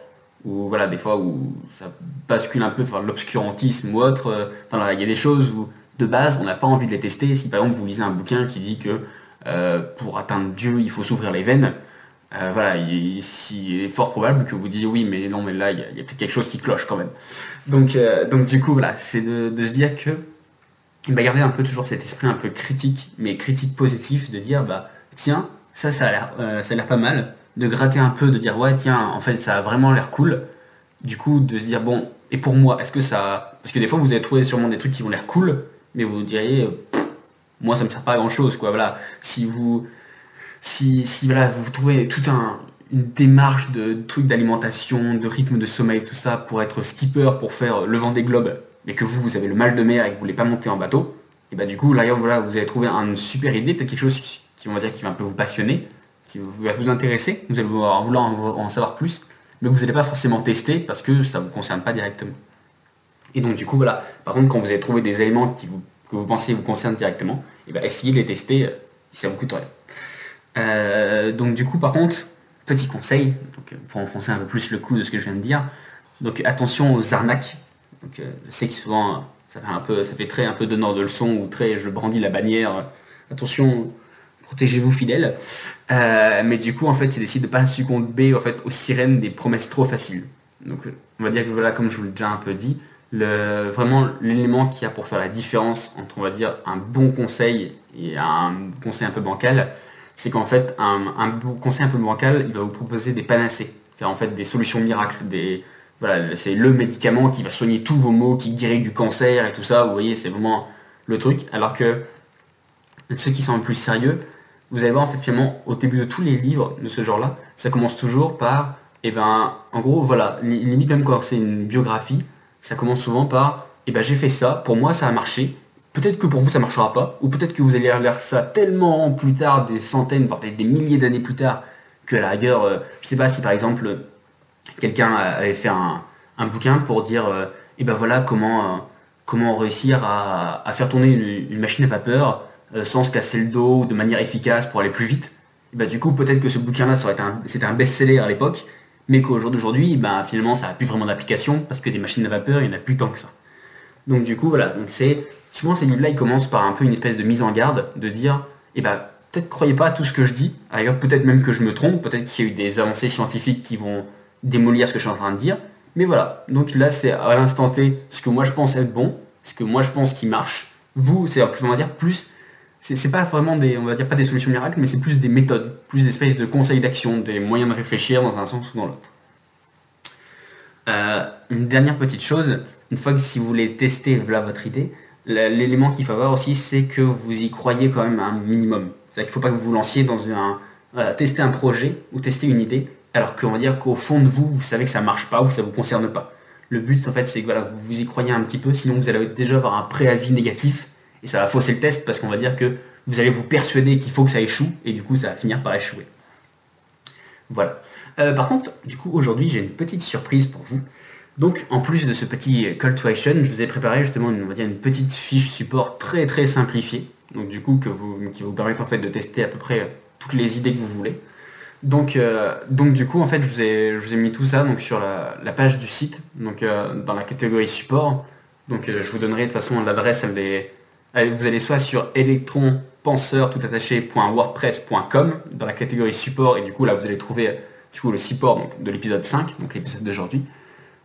où 0.46 0.68
voilà, 0.68 0.86
des 0.86 0.98
fois 0.98 1.18
où 1.18 1.52
ça 1.70 1.92
bascule 2.28 2.62
un 2.62 2.70
peu 2.70 2.82
vers 2.82 3.02
l'obscurantisme 3.02 3.94
ou 3.94 4.00
autre. 4.00 4.52
Enfin 4.70 4.92
il 4.92 5.00
y 5.00 5.02
a 5.02 5.06
des 5.06 5.14
choses 5.16 5.50
où 5.50 5.68
de 5.98 6.06
base 6.06 6.38
on 6.40 6.44
n'a 6.44 6.54
pas 6.54 6.66
envie 6.66 6.86
de 6.86 6.92
les 6.92 7.00
tester. 7.00 7.34
Si 7.34 7.48
par 7.48 7.60
exemple 7.60 7.78
vous 7.80 7.86
lisez 7.86 8.02
un 8.02 8.10
bouquin 8.10 8.46
qui 8.46 8.60
dit 8.60 8.78
que 8.78 9.00
euh, 9.46 9.80
pour 9.98 10.18
atteindre 10.18 10.50
Dieu 10.54 10.80
il 10.80 10.90
faut 10.90 11.02
s'ouvrir 11.02 11.32
les 11.32 11.42
veines, 11.42 11.72
euh, 12.34 12.50
voilà, 12.52 12.76
il, 12.76 13.18
est 13.18 13.88
fort 13.88 14.10
probable 14.10 14.44
que 14.44 14.54
vous 14.56 14.68
disiez 14.68 14.86
oui, 14.86 15.04
mais 15.04 15.28
non, 15.28 15.42
mais 15.42 15.52
là 15.52 15.70
il 15.70 15.78
y 15.78 15.82
a, 15.82 15.84
peut-être 15.84 16.16
quelque 16.16 16.32
chose 16.32 16.48
qui 16.48 16.58
cloche 16.58 16.86
quand 16.86 16.96
même. 16.96 17.10
Donc, 17.66 17.94
euh, 17.94 18.28
donc 18.28 18.46
du 18.46 18.60
coup 18.60 18.72
voilà, 18.72 18.96
c'est 18.96 19.20
de, 19.20 19.52
se 19.64 19.70
dire 19.70 19.94
que 19.94 20.10
bah, 21.08 21.22
garder 21.22 21.40
un 21.40 21.48
peu 21.50 21.62
toujours 21.62 21.86
cet 21.86 22.02
esprit 22.02 22.26
un 22.26 22.34
peu 22.34 22.48
critique, 22.48 23.12
mais 23.18 23.36
critique 23.36 23.76
positif, 23.76 24.30
de 24.30 24.38
dire 24.38 24.64
bah 24.64 24.90
tiens, 25.14 25.48
ça 25.72 25.88
euh, 25.88 26.62
ça 26.62 26.72
a 26.72 26.76
l'air 26.76 26.86
pas 26.86 26.96
mal, 26.96 27.34
de 27.56 27.66
gratter 27.66 27.98
un 27.98 28.10
peu, 28.10 28.30
de 28.30 28.38
dire 28.38 28.58
ouais 28.58 28.74
tiens, 28.76 29.10
en 29.14 29.20
fait 29.20 29.36
ça 29.36 29.56
a 29.56 29.62
vraiment 29.62 29.92
l'air 29.92 30.10
cool. 30.10 30.42
Du 31.02 31.16
coup 31.16 31.40
de 31.40 31.58
se 31.58 31.64
dire 31.64 31.82
bon, 31.82 32.08
et 32.30 32.38
pour 32.38 32.54
moi, 32.54 32.78
est-ce 32.80 32.92
que 32.92 33.00
ça. 33.00 33.58
Parce 33.62 33.72
que 33.72 33.78
des 33.78 33.86
fois 33.86 33.98
vous 33.98 34.12
allez 34.12 34.22
trouver 34.22 34.44
sûrement 34.44 34.68
des 34.68 34.78
trucs 34.78 34.92
qui 34.92 35.02
vont 35.02 35.10
l'air 35.10 35.26
cool, 35.26 35.64
mais 35.94 36.04
vous 36.04 36.22
diriez 36.22 36.68
moi 37.60 37.76
ça 37.76 37.84
me 37.84 37.90
sert 37.90 38.02
pas 38.02 38.12
à 38.14 38.16
grand 38.16 38.28
chose 38.28 38.56
quoi. 38.56 38.70
Voilà. 38.70 38.98
Si 39.20 39.44
vous. 39.44 39.86
Si, 40.62 41.06
si 41.06 41.26
voilà, 41.26 41.48
vous 41.48 41.70
trouvez 41.70 42.08
tout 42.08 42.28
un, 42.28 42.58
une 42.92 43.04
démarche 43.12 43.70
de 43.72 43.94
trucs 44.06 44.26
d'alimentation, 44.26 45.14
de 45.14 45.28
rythme 45.28 45.58
de 45.58 45.66
sommeil, 45.66 46.02
tout 46.02 46.14
ça, 46.14 46.36
pour 46.36 46.62
être 46.62 46.82
skipper, 46.82 47.30
pour 47.38 47.52
faire 47.52 47.86
le 47.86 47.98
vent 47.98 48.10
des 48.10 48.24
globes, 48.24 48.60
mais 48.84 48.94
que 48.94 49.04
vous, 49.04 49.20
vous 49.20 49.36
avez 49.36 49.48
le 49.48 49.54
mal 49.54 49.76
de 49.76 49.82
mer 49.82 50.04
et 50.04 50.08
que 50.08 50.14
vous 50.14 50.20
voulez 50.20 50.34
pas 50.34 50.44
monter 50.44 50.68
en 50.68 50.76
bateau, 50.76 51.16
et 51.52 51.56
bah 51.56 51.66
du 51.66 51.76
coup, 51.76 51.92
là, 51.92 52.12
voilà, 52.14 52.40
vous 52.40 52.56
allez 52.56 52.66
trouver 52.66 52.88
une 52.88 53.16
super 53.16 53.54
idée, 53.54 53.74
peut-être 53.74 53.90
quelque 53.90 54.00
chose 54.00 54.18
qui, 54.56 54.68
on 54.68 54.74
va 54.74 54.80
dire, 54.80 54.92
qui 54.92 55.02
va 55.02 55.10
un 55.10 55.12
peu 55.12 55.22
vous 55.22 55.34
passionner, 55.34 55.86
qui 56.26 56.40
va 56.40 56.72
vous 56.72 56.88
intéresser, 56.88 57.44
vous 57.48 57.58
allez 57.58 57.68
vouloir 57.68 58.02
en, 58.02 58.68
savoir 58.68 58.96
plus, 58.96 59.24
mais 59.62 59.68
vous 59.68 59.80
n'allez 59.80 59.92
pas 59.92 60.04
forcément 60.04 60.42
tester 60.42 60.78
parce 60.78 61.02
que 61.02 61.22
ça 61.22 61.38
ne 61.38 61.44
vous 61.44 61.50
concerne 61.50 61.80
pas 61.80 61.92
directement. 61.92 62.34
Et 63.34 63.40
donc 63.40 63.54
du 63.54 63.66
coup, 63.66 63.76
voilà, 63.76 64.04
par 64.24 64.34
contre, 64.34 64.48
quand 64.48 64.58
vous 64.58 64.70
avez 64.70 64.80
trouvé 64.80 65.00
des 65.00 65.22
éléments 65.22 65.48
que 65.48 66.16
vous 66.16 66.26
pensez 66.26 66.54
vous 66.54 66.62
concernent 66.62 66.96
directement, 66.96 67.42
et 67.68 67.72
bah, 67.72 67.84
essayez 67.84 68.12
de 68.12 68.18
les 68.18 68.26
tester 68.26 68.66
euh, 68.66 68.70
si 69.12 69.20
ça 69.20 69.28
vous 69.28 69.36
coûte 69.36 69.52
rien. 69.52 69.62
Euh, 70.58 71.32
donc 71.32 71.54
du 71.54 71.64
coup, 71.64 71.78
par 71.78 71.92
contre, 71.92 72.16
petit 72.64 72.88
conseil, 72.88 73.34
donc, 73.54 73.78
pour 73.88 74.00
enfoncer 74.00 74.32
un 74.32 74.38
peu 74.38 74.46
plus 74.46 74.70
le 74.70 74.78
clou 74.78 74.98
de 74.98 75.02
ce 75.04 75.10
que 75.10 75.18
je 75.18 75.24
viens 75.24 75.34
de 75.34 75.40
dire, 75.40 75.64
donc 76.20 76.42
attention 76.44 76.94
aux 76.94 77.14
arnaques 77.14 77.56
euh, 78.20 78.32
je 78.46 78.50
sais 78.50 78.68
que 78.68 78.74
souvent, 78.74 79.24
ça 79.48 79.60
fait, 79.60 79.66
un 79.66 79.80
peu, 79.80 80.04
ça 80.04 80.14
fait 80.14 80.26
très 80.26 80.44
un 80.44 80.52
peu 80.52 80.66
donneur 80.66 80.94
de 80.94 81.02
leçon 81.02 81.28
ou 81.36 81.46
très 81.46 81.78
je 81.78 81.88
brandis 81.88 82.20
la 82.20 82.30
bannière. 82.30 82.86
Attention, 83.30 83.90
protégez-vous 84.46 84.90
fidèles. 84.90 85.34
Euh, 85.90 86.42
mais 86.44 86.58
du 86.58 86.74
coup, 86.74 86.86
en 86.86 86.94
fait, 86.94 87.12
c'est 87.12 87.20
d'essayer 87.20 87.40
de 87.40 87.46
ne 87.46 87.52
pas 87.52 87.66
succomber 87.66 88.34
en 88.34 88.40
fait, 88.40 88.62
aux 88.64 88.70
sirènes 88.70 89.20
des 89.20 89.30
promesses 89.30 89.68
trop 89.68 89.84
faciles. 89.84 90.24
Donc, 90.64 90.80
on 91.20 91.24
va 91.24 91.30
dire 91.30 91.44
que 91.44 91.50
voilà, 91.50 91.72
comme 91.72 91.90
je 91.90 91.98
vous 91.98 92.04
l'ai 92.04 92.10
déjà 92.10 92.30
un 92.30 92.36
peu 92.36 92.54
dit, 92.54 92.78
le, 93.12 93.70
vraiment 93.70 94.08
l'élément 94.20 94.66
qui 94.66 94.84
a 94.84 94.90
pour 94.90 95.06
faire 95.06 95.18
la 95.18 95.28
différence 95.28 95.94
entre, 95.98 96.18
on 96.18 96.22
va 96.22 96.30
dire, 96.30 96.56
un 96.66 96.76
bon 96.76 97.12
conseil 97.12 97.72
et 97.96 98.16
un 98.16 98.54
conseil 98.82 99.06
un 99.06 99.10
peu 99.10 99.20
bancal, 99.20 99.72
c'est 100.16 100.30
qu'en 100.30 100.44
fait, 100.44 100.74
un, 100.78 101.14
un, 101.18 101.30
conseil 101.60 101.86
un 101.86 101.88
peu 101.88 101.98
bancal, 101.98 102.44
il 102.48 102.52
va 102.52 102.60
vous 102.60 102.68
proposer 102.68 103.12
des 103.12 103.22
panacées. 103.22 103.72
C'est-à-dire 103.94 104.12
en 104.12 104.16
fait 104.16 104.34
des 104.34 104.44
solutions 104.44 104.80
miracles, 104.80 105.26
des, 105.26 105.62
voilà, 106.00 106.36
c'est 106.36 106.54
le 106.54 106.72
médicament 106.72 107.30
qui 107.30 107.42
va 107.42 107.50
soigner 107.50 107.82
tous 107.82 107.96
vos 107.96 108.10
maux, 108.10 108.36
qui 108.36 108.52
guérit 108.54 108.80
du 108.80 108.92
cancer 108.92 109.46
et 109.46 109.52
tout 109.52 109.62
ça. 109.62 109.84
Vous 109.84 109.92
voyez, 109.92 110.16
c'est 110.16 110.28
vraiment 110.28 110.68
le 111.06 111.18
truc. 111.18 111.46
Alors 111.52 111.72
que 111.72 112.02
ceux 113.14 113.30
qui 113.30 113.42
sont 113.42 113.56
peu 113.58 113.66
plus 113.66 113.74
sérieux, 113.74 114.20
vous 114.70 114.82
allez 114.82 114.92
voir, 114.92 115.04
en 115.04 115.06
fait, 115.06 115.18
finalement, 115.18 115.60
au 115.66 115.74
début 115.74 115.98
de 115.98 116.04
tous 116.04 116.22
les 116.22 116.36
livres 116.36 116.76
de 116.82 116.88
ce 116.88 117.02
genre-là, 117.02 117.34
ça 117.56 117.70
commence 117.70 117.96
toujours 117.96 118.36
par, 118.36 118.74
eh 119.02 119.10
ben, 119.10 119.54
en 119.72 119.80
gros, 119.80 120.02
voilà, 120.02 120.38
limite 120.42 120.88
même 120.88 121.04
quand 121.04 121.22
c'est 121.22 121.36
une 121.36 121.66
biographie, 121.66 122.24
ça 122.60 122.74
commence 122.74 123.00
souvent 123.00 123.26
par, 123.26 123.66
eh 123.86 123.92
ben, 123.92 124.02
j'ai 124.02 124.16
fait 124.16 124.28
ça, 124.28 124.62
pour 124.64 124.76
moi, 124.76 124.92
ça 124.92 125.06
a 125.06 125.12
marché. 125.12 125.56
Peut-être 125.92 126.18
que 126.18 126.26
pour 126.26 126.40
vous, 126.40 126.50
ça 126.50 126.58
marchera 126.58 126.92
pas, 126.92 127.18
ou 127.22 127.28
peut-être 127.28 127.52
que 127.52 127.62
vous 127.62 127.76
allez 127.76 127.92
lire 128.00 128.20
ça 128.20 128.42
tellement 128.42 129.10
plus 129.12 129.34
tard, 129.34 129.66
des 129.66 129.80
centaines, 129.80 130.26
voire 130.26 130.40
peut-être 130.40 130.56
des 130.56 130.64
milliers 130.64 130.98
d'années 130.98 131.20
plus 131.20 131.34
tard, 131.34 131.62
que 132.04 132.16
à 132.16 132.20
la 132.20 132.30
rigueur, 132.30 132.64
euh, 132.64 132.78
je 133.02 133.08
sais 133.08 133.16
pas 133.16 133.28
si 133.28 133.40
par 133.42 133.52
exemple, 133.52 133.98
quelqu'un 134.80 135.14
avait 135.14 135.54
fait 135.54 135.68
un, 135.68 136.02
bouquin 136.46 136.78
pour 136.78 137.02
dire, 137.02 137.24
et 137.24 137.32
euh, 137.32 137.46
eh 137.78 137.84
ben 137.84 137.94
voilà 137.94 138.20
comment, 138.20 138.60
euh, 138.60 138.78
comment 139.24 139.56
réussir 139.56 140.02
à, 140.04 140.70
faire 140.72 140.88
tourner 140.88 141.08
une, 141.08 141.58
machine 141.58 141.84
à 141.84 141.88
vapeur 141.88 142.44
sans 142.84 143.04
se 143.04 143.10
casser 143.10 143.38
le 143.38 143.46
dos 143.46 143.84
de 143.84 143.94
manière 143.94 144.20
efficace 144.20 144.66
pour 144.66 144.80
aller 144.80 144.90
plus 144.90 145.06
vite. 145.06 145.32
Et 145.72 145.76
ben 145.76 145.88
du 145.88 145.98
coup, 145.98 146.12
peut-être 146.12 146.40
que 146.40 146.48
ce 146.48 146.58
bouquin-là, 146.58 146.96
c'était 146.96 147.64
un, 147.64 147.74
best-seller 147.74 148.18
à 148.18 148.28
l'époque, 148.28 148.64
mais 149.08 149.22
qu'au 149.22 149.38
jour 149.38 149.50
d'aujourd'hui, 149.50 149.96
ben, 149.96 150.24
finalement, 150.24 150.54
ça 150.54 150.68
n'a 150.68 150.74
plus 150.74 150.86
vraiment 150.86 151.06
d'application 151.06 151.60
parce 151.60 151.80
que 151.80 151.90
des 151.90 151.98
machines 151.98 152.24
à 152.26 152.28
vapeur, 152.28 152.62
il 152.62 152.68
n'y 152.68 152.74
en 152.74 152.78
a 152.78 152.80
plus 152.80 152.96
tant 152.96 153.08
que 153.08 153.18
ça. 153.18 153.28
Donc 154.06 154.24
du 154.24 154.36
coup, 154.36 154.48
voilà. 154.48 154.68
Donc 154.68 154.90
souvent 155.50 155.74
ces 155.74 155.86
livres-là, 155.86 156.08
ils 156.10 156.16
commencent 156.16 156.48
par 156.48 156.64
un 156.64 156.72
peu 156.72 156.84
une 156.84 156.92
espèce 156.92 157.16
de 157.16 157.22
mise 157.22 157.42
en 157.42 157.52
garde, 157.52 157.88
de 157.96 158.08
dire, 158.08 158.46
eh 158.74 158.80
ben 158.80 159.00
peut-être 159.32 159.48
croyez 159.48 159.74
pas 159.74 159.86
à 159.86 159.90
tout 159.90 160.04
ce 160.04 160.12
que 160.12 160.24
je 160.24 160.32
dis. 160.32 160.54
D'ailleurs, 160.72 160.98
peut-être 160.98 161.24
même 161.24 161.42
que 161.42 161.52
je 161.52 161.62
me 161.62 161.74
trompe. 161.74 162.02
Peut-être 162.02 162.24
qu'il 162.24 162.44
y 162.44 162.48
a 162.48 162.50
eu 162.50 162.54
des 162.54 162.80
avancées 162.80 163.08
scientifiques 163.08 163.62
qui 163.62 163.76
vont 163.76 164.04
démolir 164.42 164.88
ce 164.88 164.92
que 164.92 164.98
je 164.98 165.04
suis 165.04 165.12
en 165.12 165.16
train 165.16 165.32
de 165.32 165.38
dire. 165.38 165.58
Mais 165.96 166.04
voilà, 166.04 166.44
donc 166.48 166.74
là 166.74 166.90
c'est 166.90 167.10
à 167.10 167.34
l'instant 167.34 167.70
T 167.70 167.98
ce 168.10 168.20
que 168.20 168.28
moi 168.28 168.44
je 168.44 168.52
pense 168.52 168.76
être 168.76 168.92
bon, 168.92 169.16
ce 169.42 169.54
que 169.54 169.64
moi 169.64 169.82
je 169.82 169.90
pense 169.90 170.12
qui 170.12 170.26
marche. 170.26 170.74
Vous, 170.94 171.26
c'est 171.26 171.44
plus 171.50 171.64
on 171.64 171.68
va 171.68 171.76
dire 171.76 171.90
plus, 171.90 172.26
c'est 172.94 173.10
pas 173.10 173.24
vraiment 173.24 173.56
des, 173.56 173.76
on 173.78 173.84
va 173.84 173.96
dire 173.96 174.06
pas 174.06 174.14
des 174.14 174.24
solutions 174.24 174.50
miracles, 174.50 174.78
mais 174.78 174.86
c'est 174.86 175.00
plus 175.00 175.18
des 175.18 175.28
méthodes, 175.28 175.76
plus 175.88 176.04
des 176.04 176.08
espèces 176.10 176.36
de 176.36 176.46
conseils 176.46 176.78
d'action, 176.78 177.18
des 177.18 177.40
moyens 177.40 177.68
de 177.68 177.74
réfléchir 177.74 178.22
dans 178.22 178.38
un 178.38 178.46
sens 178.46 178.72
ou 178.72 178.78
dans 178.78 178.86
l'autre. 178.86 179.10
Euh, 180.88 181.24
une 181.50 181.66
dernière 181.66 181.98
petite 181.98 182.22
chose, 182.22 182.62
une 182.92 182.96
fois 182.96 183.12
que 183.12 183.18
si 183.18 183.40
vous 183.40 183.46
voulez 183.46 183.74
tester 183.74 184.16
votre 184.18 184.66
idée, 184.68 184.92
l'élément 185.26 185.90
qu'il 185.90 186.04
faut 186.04 186.12
avoir 186.12 186.32
aussi, 186.32 186.54
c'est 186.54 186.82
que 186.82 187.02
vous 187.02 187.42
y 187.42 187.50
croyez 187.50 187.90
quand 187.90 188.04
même 188.04 188.20
un 188.20 188.32
minimum. 188.32 188.90
C'est-à-dire 189.10 189.32
qu'il 189.32 189.40
ne 189.40 189.42
faut 189.42 189.48
pas 189.48 189.50
que 189.50 189.60
vous 189.60 189.70
vous 189.70 189.72
lanciez 189.72 190.04
dans 190.04 190.20
un, 190.28 190.60
tester 191.14 191.42
un 191.42 191.48
projet 191.48 191.98
ou 192.12 192.20
tester 192.20 192.46
une 192.46 192.60
idée, 192.60 192.86
alors 193.14 193.34
qu'on 193.34 193.50
va 193.50 193.58
dire 193.58 193.80
qu'au 193.80 193.96
fond 193.96 194.20
de 194.20 194.28
vous, 194.28 194.46
vous 194.46 194.62
savez 194.62 194.84
que 194.84 194.90
ça 194.90 195.00
ne 195.00 195.06
marche 195.06 195.26
pas 195.26 195.42
ou 195.42 195.46
que 195.46 195.54
ça 195.54 195.62
ne 195.62 195.66
vous 195.66 195.72
concerne 195.72 196.06
pas. 196.12 196.32
Le 196.68 196.78
but, 196.78 197.06
en 197.08 197.12
fait, 197.12 197.26
c'est 197.26 197.40
que 197.40 197.46
voilà, 197.46 197.62
vous 197.62 198.00
y 198.00 198.06
croyez 198.06 198.30
un 198.30 198.42
petit 198.42 198.58
peu, 198.58 198.72
sinon 198.72 198.94
vous 198.94 199.08
allez 199.08 199.26
déjà 199.26 199.56
avoir 199.56 199.74
un 199.74 199.82
préavis 199.82 200.30
négatif 200.30 200.88
et 201.22 201.26
ça 201.26 201.40
va 201.40 201.46
fausser 201.46 201.72
le 201.72 201.80
test 201.80 202.04
parce 202.04 202.18
qu'on 202.18 202.28
va 202.28 202.36
dire 202.36 202.56
que 202.56 202.76
vous 203.06 203.20
allez 203.20 203.30
vous 203.30 203.44
persuader 203.44 203.98
qu'il 203.98 204.12
faut 204.12 204.24
que 204.24 204.30
ça 204.30 204.40
échoue 204.40 204.68
et 204.84 204.92
du 204.92 205.02
coup, 205.02 205.16
ça 205.16 205.28
va 205.28 205.34
finir 205.34 205.62
par 205.62 205.74
échouer. 205.74 206.06
Voilà. 207.50 207.76
Euh, 208.18 208.32
par 208.32 208.48
contre, 208.48 208.72
du 208.84 208.96
coup, 208.96 209.10
aujourd'hui, 209.12 209.48
j'ai 209.48 209.60
une 209.60 209.70
petite 209.70 210.00
surprise 210.00 210.46
pour 210.46 210.62
vous. 210.62 210.80
Donc, 211.38 211.66
en 211.70 211.80
plus 211.80 212.06
de 212.06 212.12
ce 212.12 212.24
petit 212.24 212.76
call 212.78 212.94
to 212.94 213.08
action, 213.08 213.34
je 213.36 213.50
vous 213.50 213.62
ai 213.62 213.66
préparé 213.66 214.00
justement 214.00 214.30
une, 214.30 214.74
petite 214.76 215.12
fiche 215.12 215.50
support 215.50 215.98
très 215.98 216.26
très 216.26 216.46
simplifiée. 216.46 217.08
Donc, 217.34 217.48
du 217.48 217.60
coup, 217.60 217.76
que 217.76 217.88
vous, 217.88 218.30
qui 218.32 218.42
vous 218.42 218.52
permet 218.52 218.78
en 218.80 218.86
fait 218.86 218.98
de 218.98 219.08
tester 219.08 219.44
à 219.44 219.48
peu 219.48 219.58
près 219.58 219.94
toutes 220.18 220.32
les 220.32 220.56
idées 220.56 220.72
que 220.72 220.78
vous 220.78 220.86
voulez. 220.86 221.20
Donc, 221.82 222.16
euh, 222.16 222.54
donc 222.70 222.94
du 222.94 223.06
coup, 223.06 223.20
en 223.20 223.26
fait, 223.26 223.42
je 223.42 223.48
vous 223.48 223.60
ai, 223.60 223.92
je 223.92 223.98
vous 223.98 224.14
ai 224.14 224.16
mis 224.16 224.32
tout 224.32 224.46
ça 224.46 224.64
donc, 224.64 224.80
sur 224.80 224.98
la, 224.98 225.52
page 225.52 225.78
du 225.78 225.86
site, 225.86 226.22
donc 226.34 226.62
euh, 226.62 226.94
dans 226.94 227.14
la 227.14 227.22
catégorie 227.22 227.68
support. 227.68 228.24
Donc, 228.68 228.90
je 228.90 229.12
vous 229.12 229.18
donnerai 229.18 229.42
de 229.42 229.52
toute 229.52 229.60
façon 229.60 229.84
l'adresse, 229.84 230.24
vous 231.24 231.46
allez 231.46 231.60
soit 231.60 231.78
sur 231.78 232.08
electronpenseur 232.14 233.50
dans 235.52 235.66
la 235.66 235.72
catégorie 235.72 236.14
support, 236.14 236.58
et 236.58 236.62
du 236.62 236.72
coup, 236.72 236.84
là, 236.84 236.94
vous 236.94 237.06
allez 237.06 237.18
trouver 237.18 237.56
coup, 238.00 238.12
le 238.12 238.18
support 238.18 238.70
de 238.80 238.90
l'épisode 238.90 239.24
5, 239.24 239.58
donc 239.60 239.74
l'épisode 239.74 240.02
d'aujourd'hui. 240.02 240.42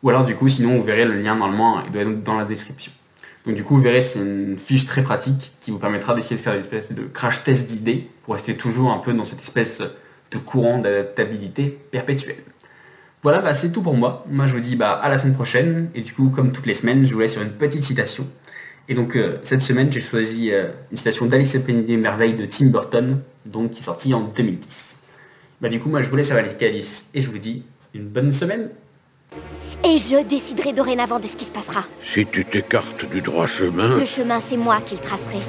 Ou 0.04 0.10
alors, 0.10 0.24
du 0.24 0.36
coup, 0.36 0.48
sinon, 0.48 0.78
vous 0.78 0.84
verrez 0.84 1.06
le 1.06 1.14
lien 1.14 1.36
normalement, 1.36 1.84
il 1.86 1.92
doit 1.92 2.02
être 2.02 2.24
dans 2.24 2.38
la 2.38 2.46
description. 2.46 2.92
Donc, 3.46 3.56
du 3.56 3.64
coup, 3.64 3.76
vous 3.76 3.82
verrez, 3.82 4.02
c'est 4.02 4.20
une 4.20 4.58
fiche 4.58 4.86
très 4.86 5.04
pratique 5.04 5.52
qui 5.60 5.72
vous 5.72 5.80
permettra 5.80 6.14
d'essayer 6.14 6.36
de 6.36 6.42
faire 6.42 6.54
des 6.54 6.60
espèces 6.60 6.92
de 6.92 7.04
crash 7.04 7.44
test 7.44 7.68
d'idées 7.68 8.10
pour 8.24 8.34
rester 8.34 8.56
toujours 8.56 8.92
un 8.92 8.98
peu 8.98 9.14
dans 9.14 9.26
cette 9.26 9.42
espèce 9.42 9.82
de 10.32 10.38
courant 10.38 10.80
d'adaptabilité 10.80 11.78
perpétuelle. 11.92 12.38
Voilà, 13.24 13.40
bah, 13.40 13.54
c'est 13.54 13.72
tout 13.72 13.82
pour 13.82 13.96
moi. 13.96 14.26
Moi, 14.30 14.48
je 14.48 14.54
vous 14.54 14.60
dis 14.60 14.76
bah, 14.76 14.92
à 14.92 15.10
la 15.10 15.18
semaine 15.18 15.34
prochaine. 15.34 15.90
Et 15.96 16.02
du 16.02 16.14
coup, 16.14 16.30
comme 16.30 16.52
toutes 16.52 16.66
les 16.66 16.74
semaines, 16.74 17.06
je 17.06 17.14
vous 17.14 17.20
laisse 17.20 17.34
sur 17.34 17.42
une 17.42 17.52
petite 17.52 17.84
citation. 17.84 18.28
Et 18.92 18.94
donc, 18.94 19.16
euh, 19.16 19.38
cette 19.44 19.62
semaine, 19.62 19.90
j'ai 19.90 20.02
choisi 20.02 20.52
euh, 20.52 20.66
une 20.92 20.98
citation 20.98 21.26
d'Alice 21.26 21.56
au 21.56 21.62
Pays 21.62 21.82
des 21.82 21.96
Merveilles 21.96 22.34
de 22.34 22.46
Tim 22.46 22.66
Burton, 22.66 23.22
donc, 23.46 23.72
qui 23.72 23.80
est 23.80 23.84
sortie 23.84 24.14
en 24.14 24.20
2010. 24.20 24.98
Bah, 25.62 25.70
du 25.70 25.80
coup, 25.80 25.88
moi, 25.88 26.02
je 26.02 26.10
vous 26.10 26.18
laisse 26.18 26.32
avec 26.32 26.62
Alice 26.62 27.10
et 27.14 27.22
je 27.22 27.30
vous 27.30 27.38
dis 27.38 27.64
une 27.94 28.10
bonne 28.10 28.34
semaine. 28.34 28.70
Et 29.86 29.98
je 29.98 30.22
déciderai 30.28 30.74
dorénavant 30.74 31.20
de 31.20 31.26
ce 31.26 31.38
qui 31.38 31.46
se 31.46 31.54
passera. 31.54 31.86
Si 32.04 32.26
tu 32.26 32.44
t'écartes 32.44 33.10
du 33.10 33.22
droit 33.22 33.48
chemin... 33.48 33.98
Le 33.98 34.04
chemin, 34.04 34.42
c'est 34.42 34.58
moi 34.58 34.82
qui 34.86 34.96
le 34.96 35.02
tracerai. 35.02 35.40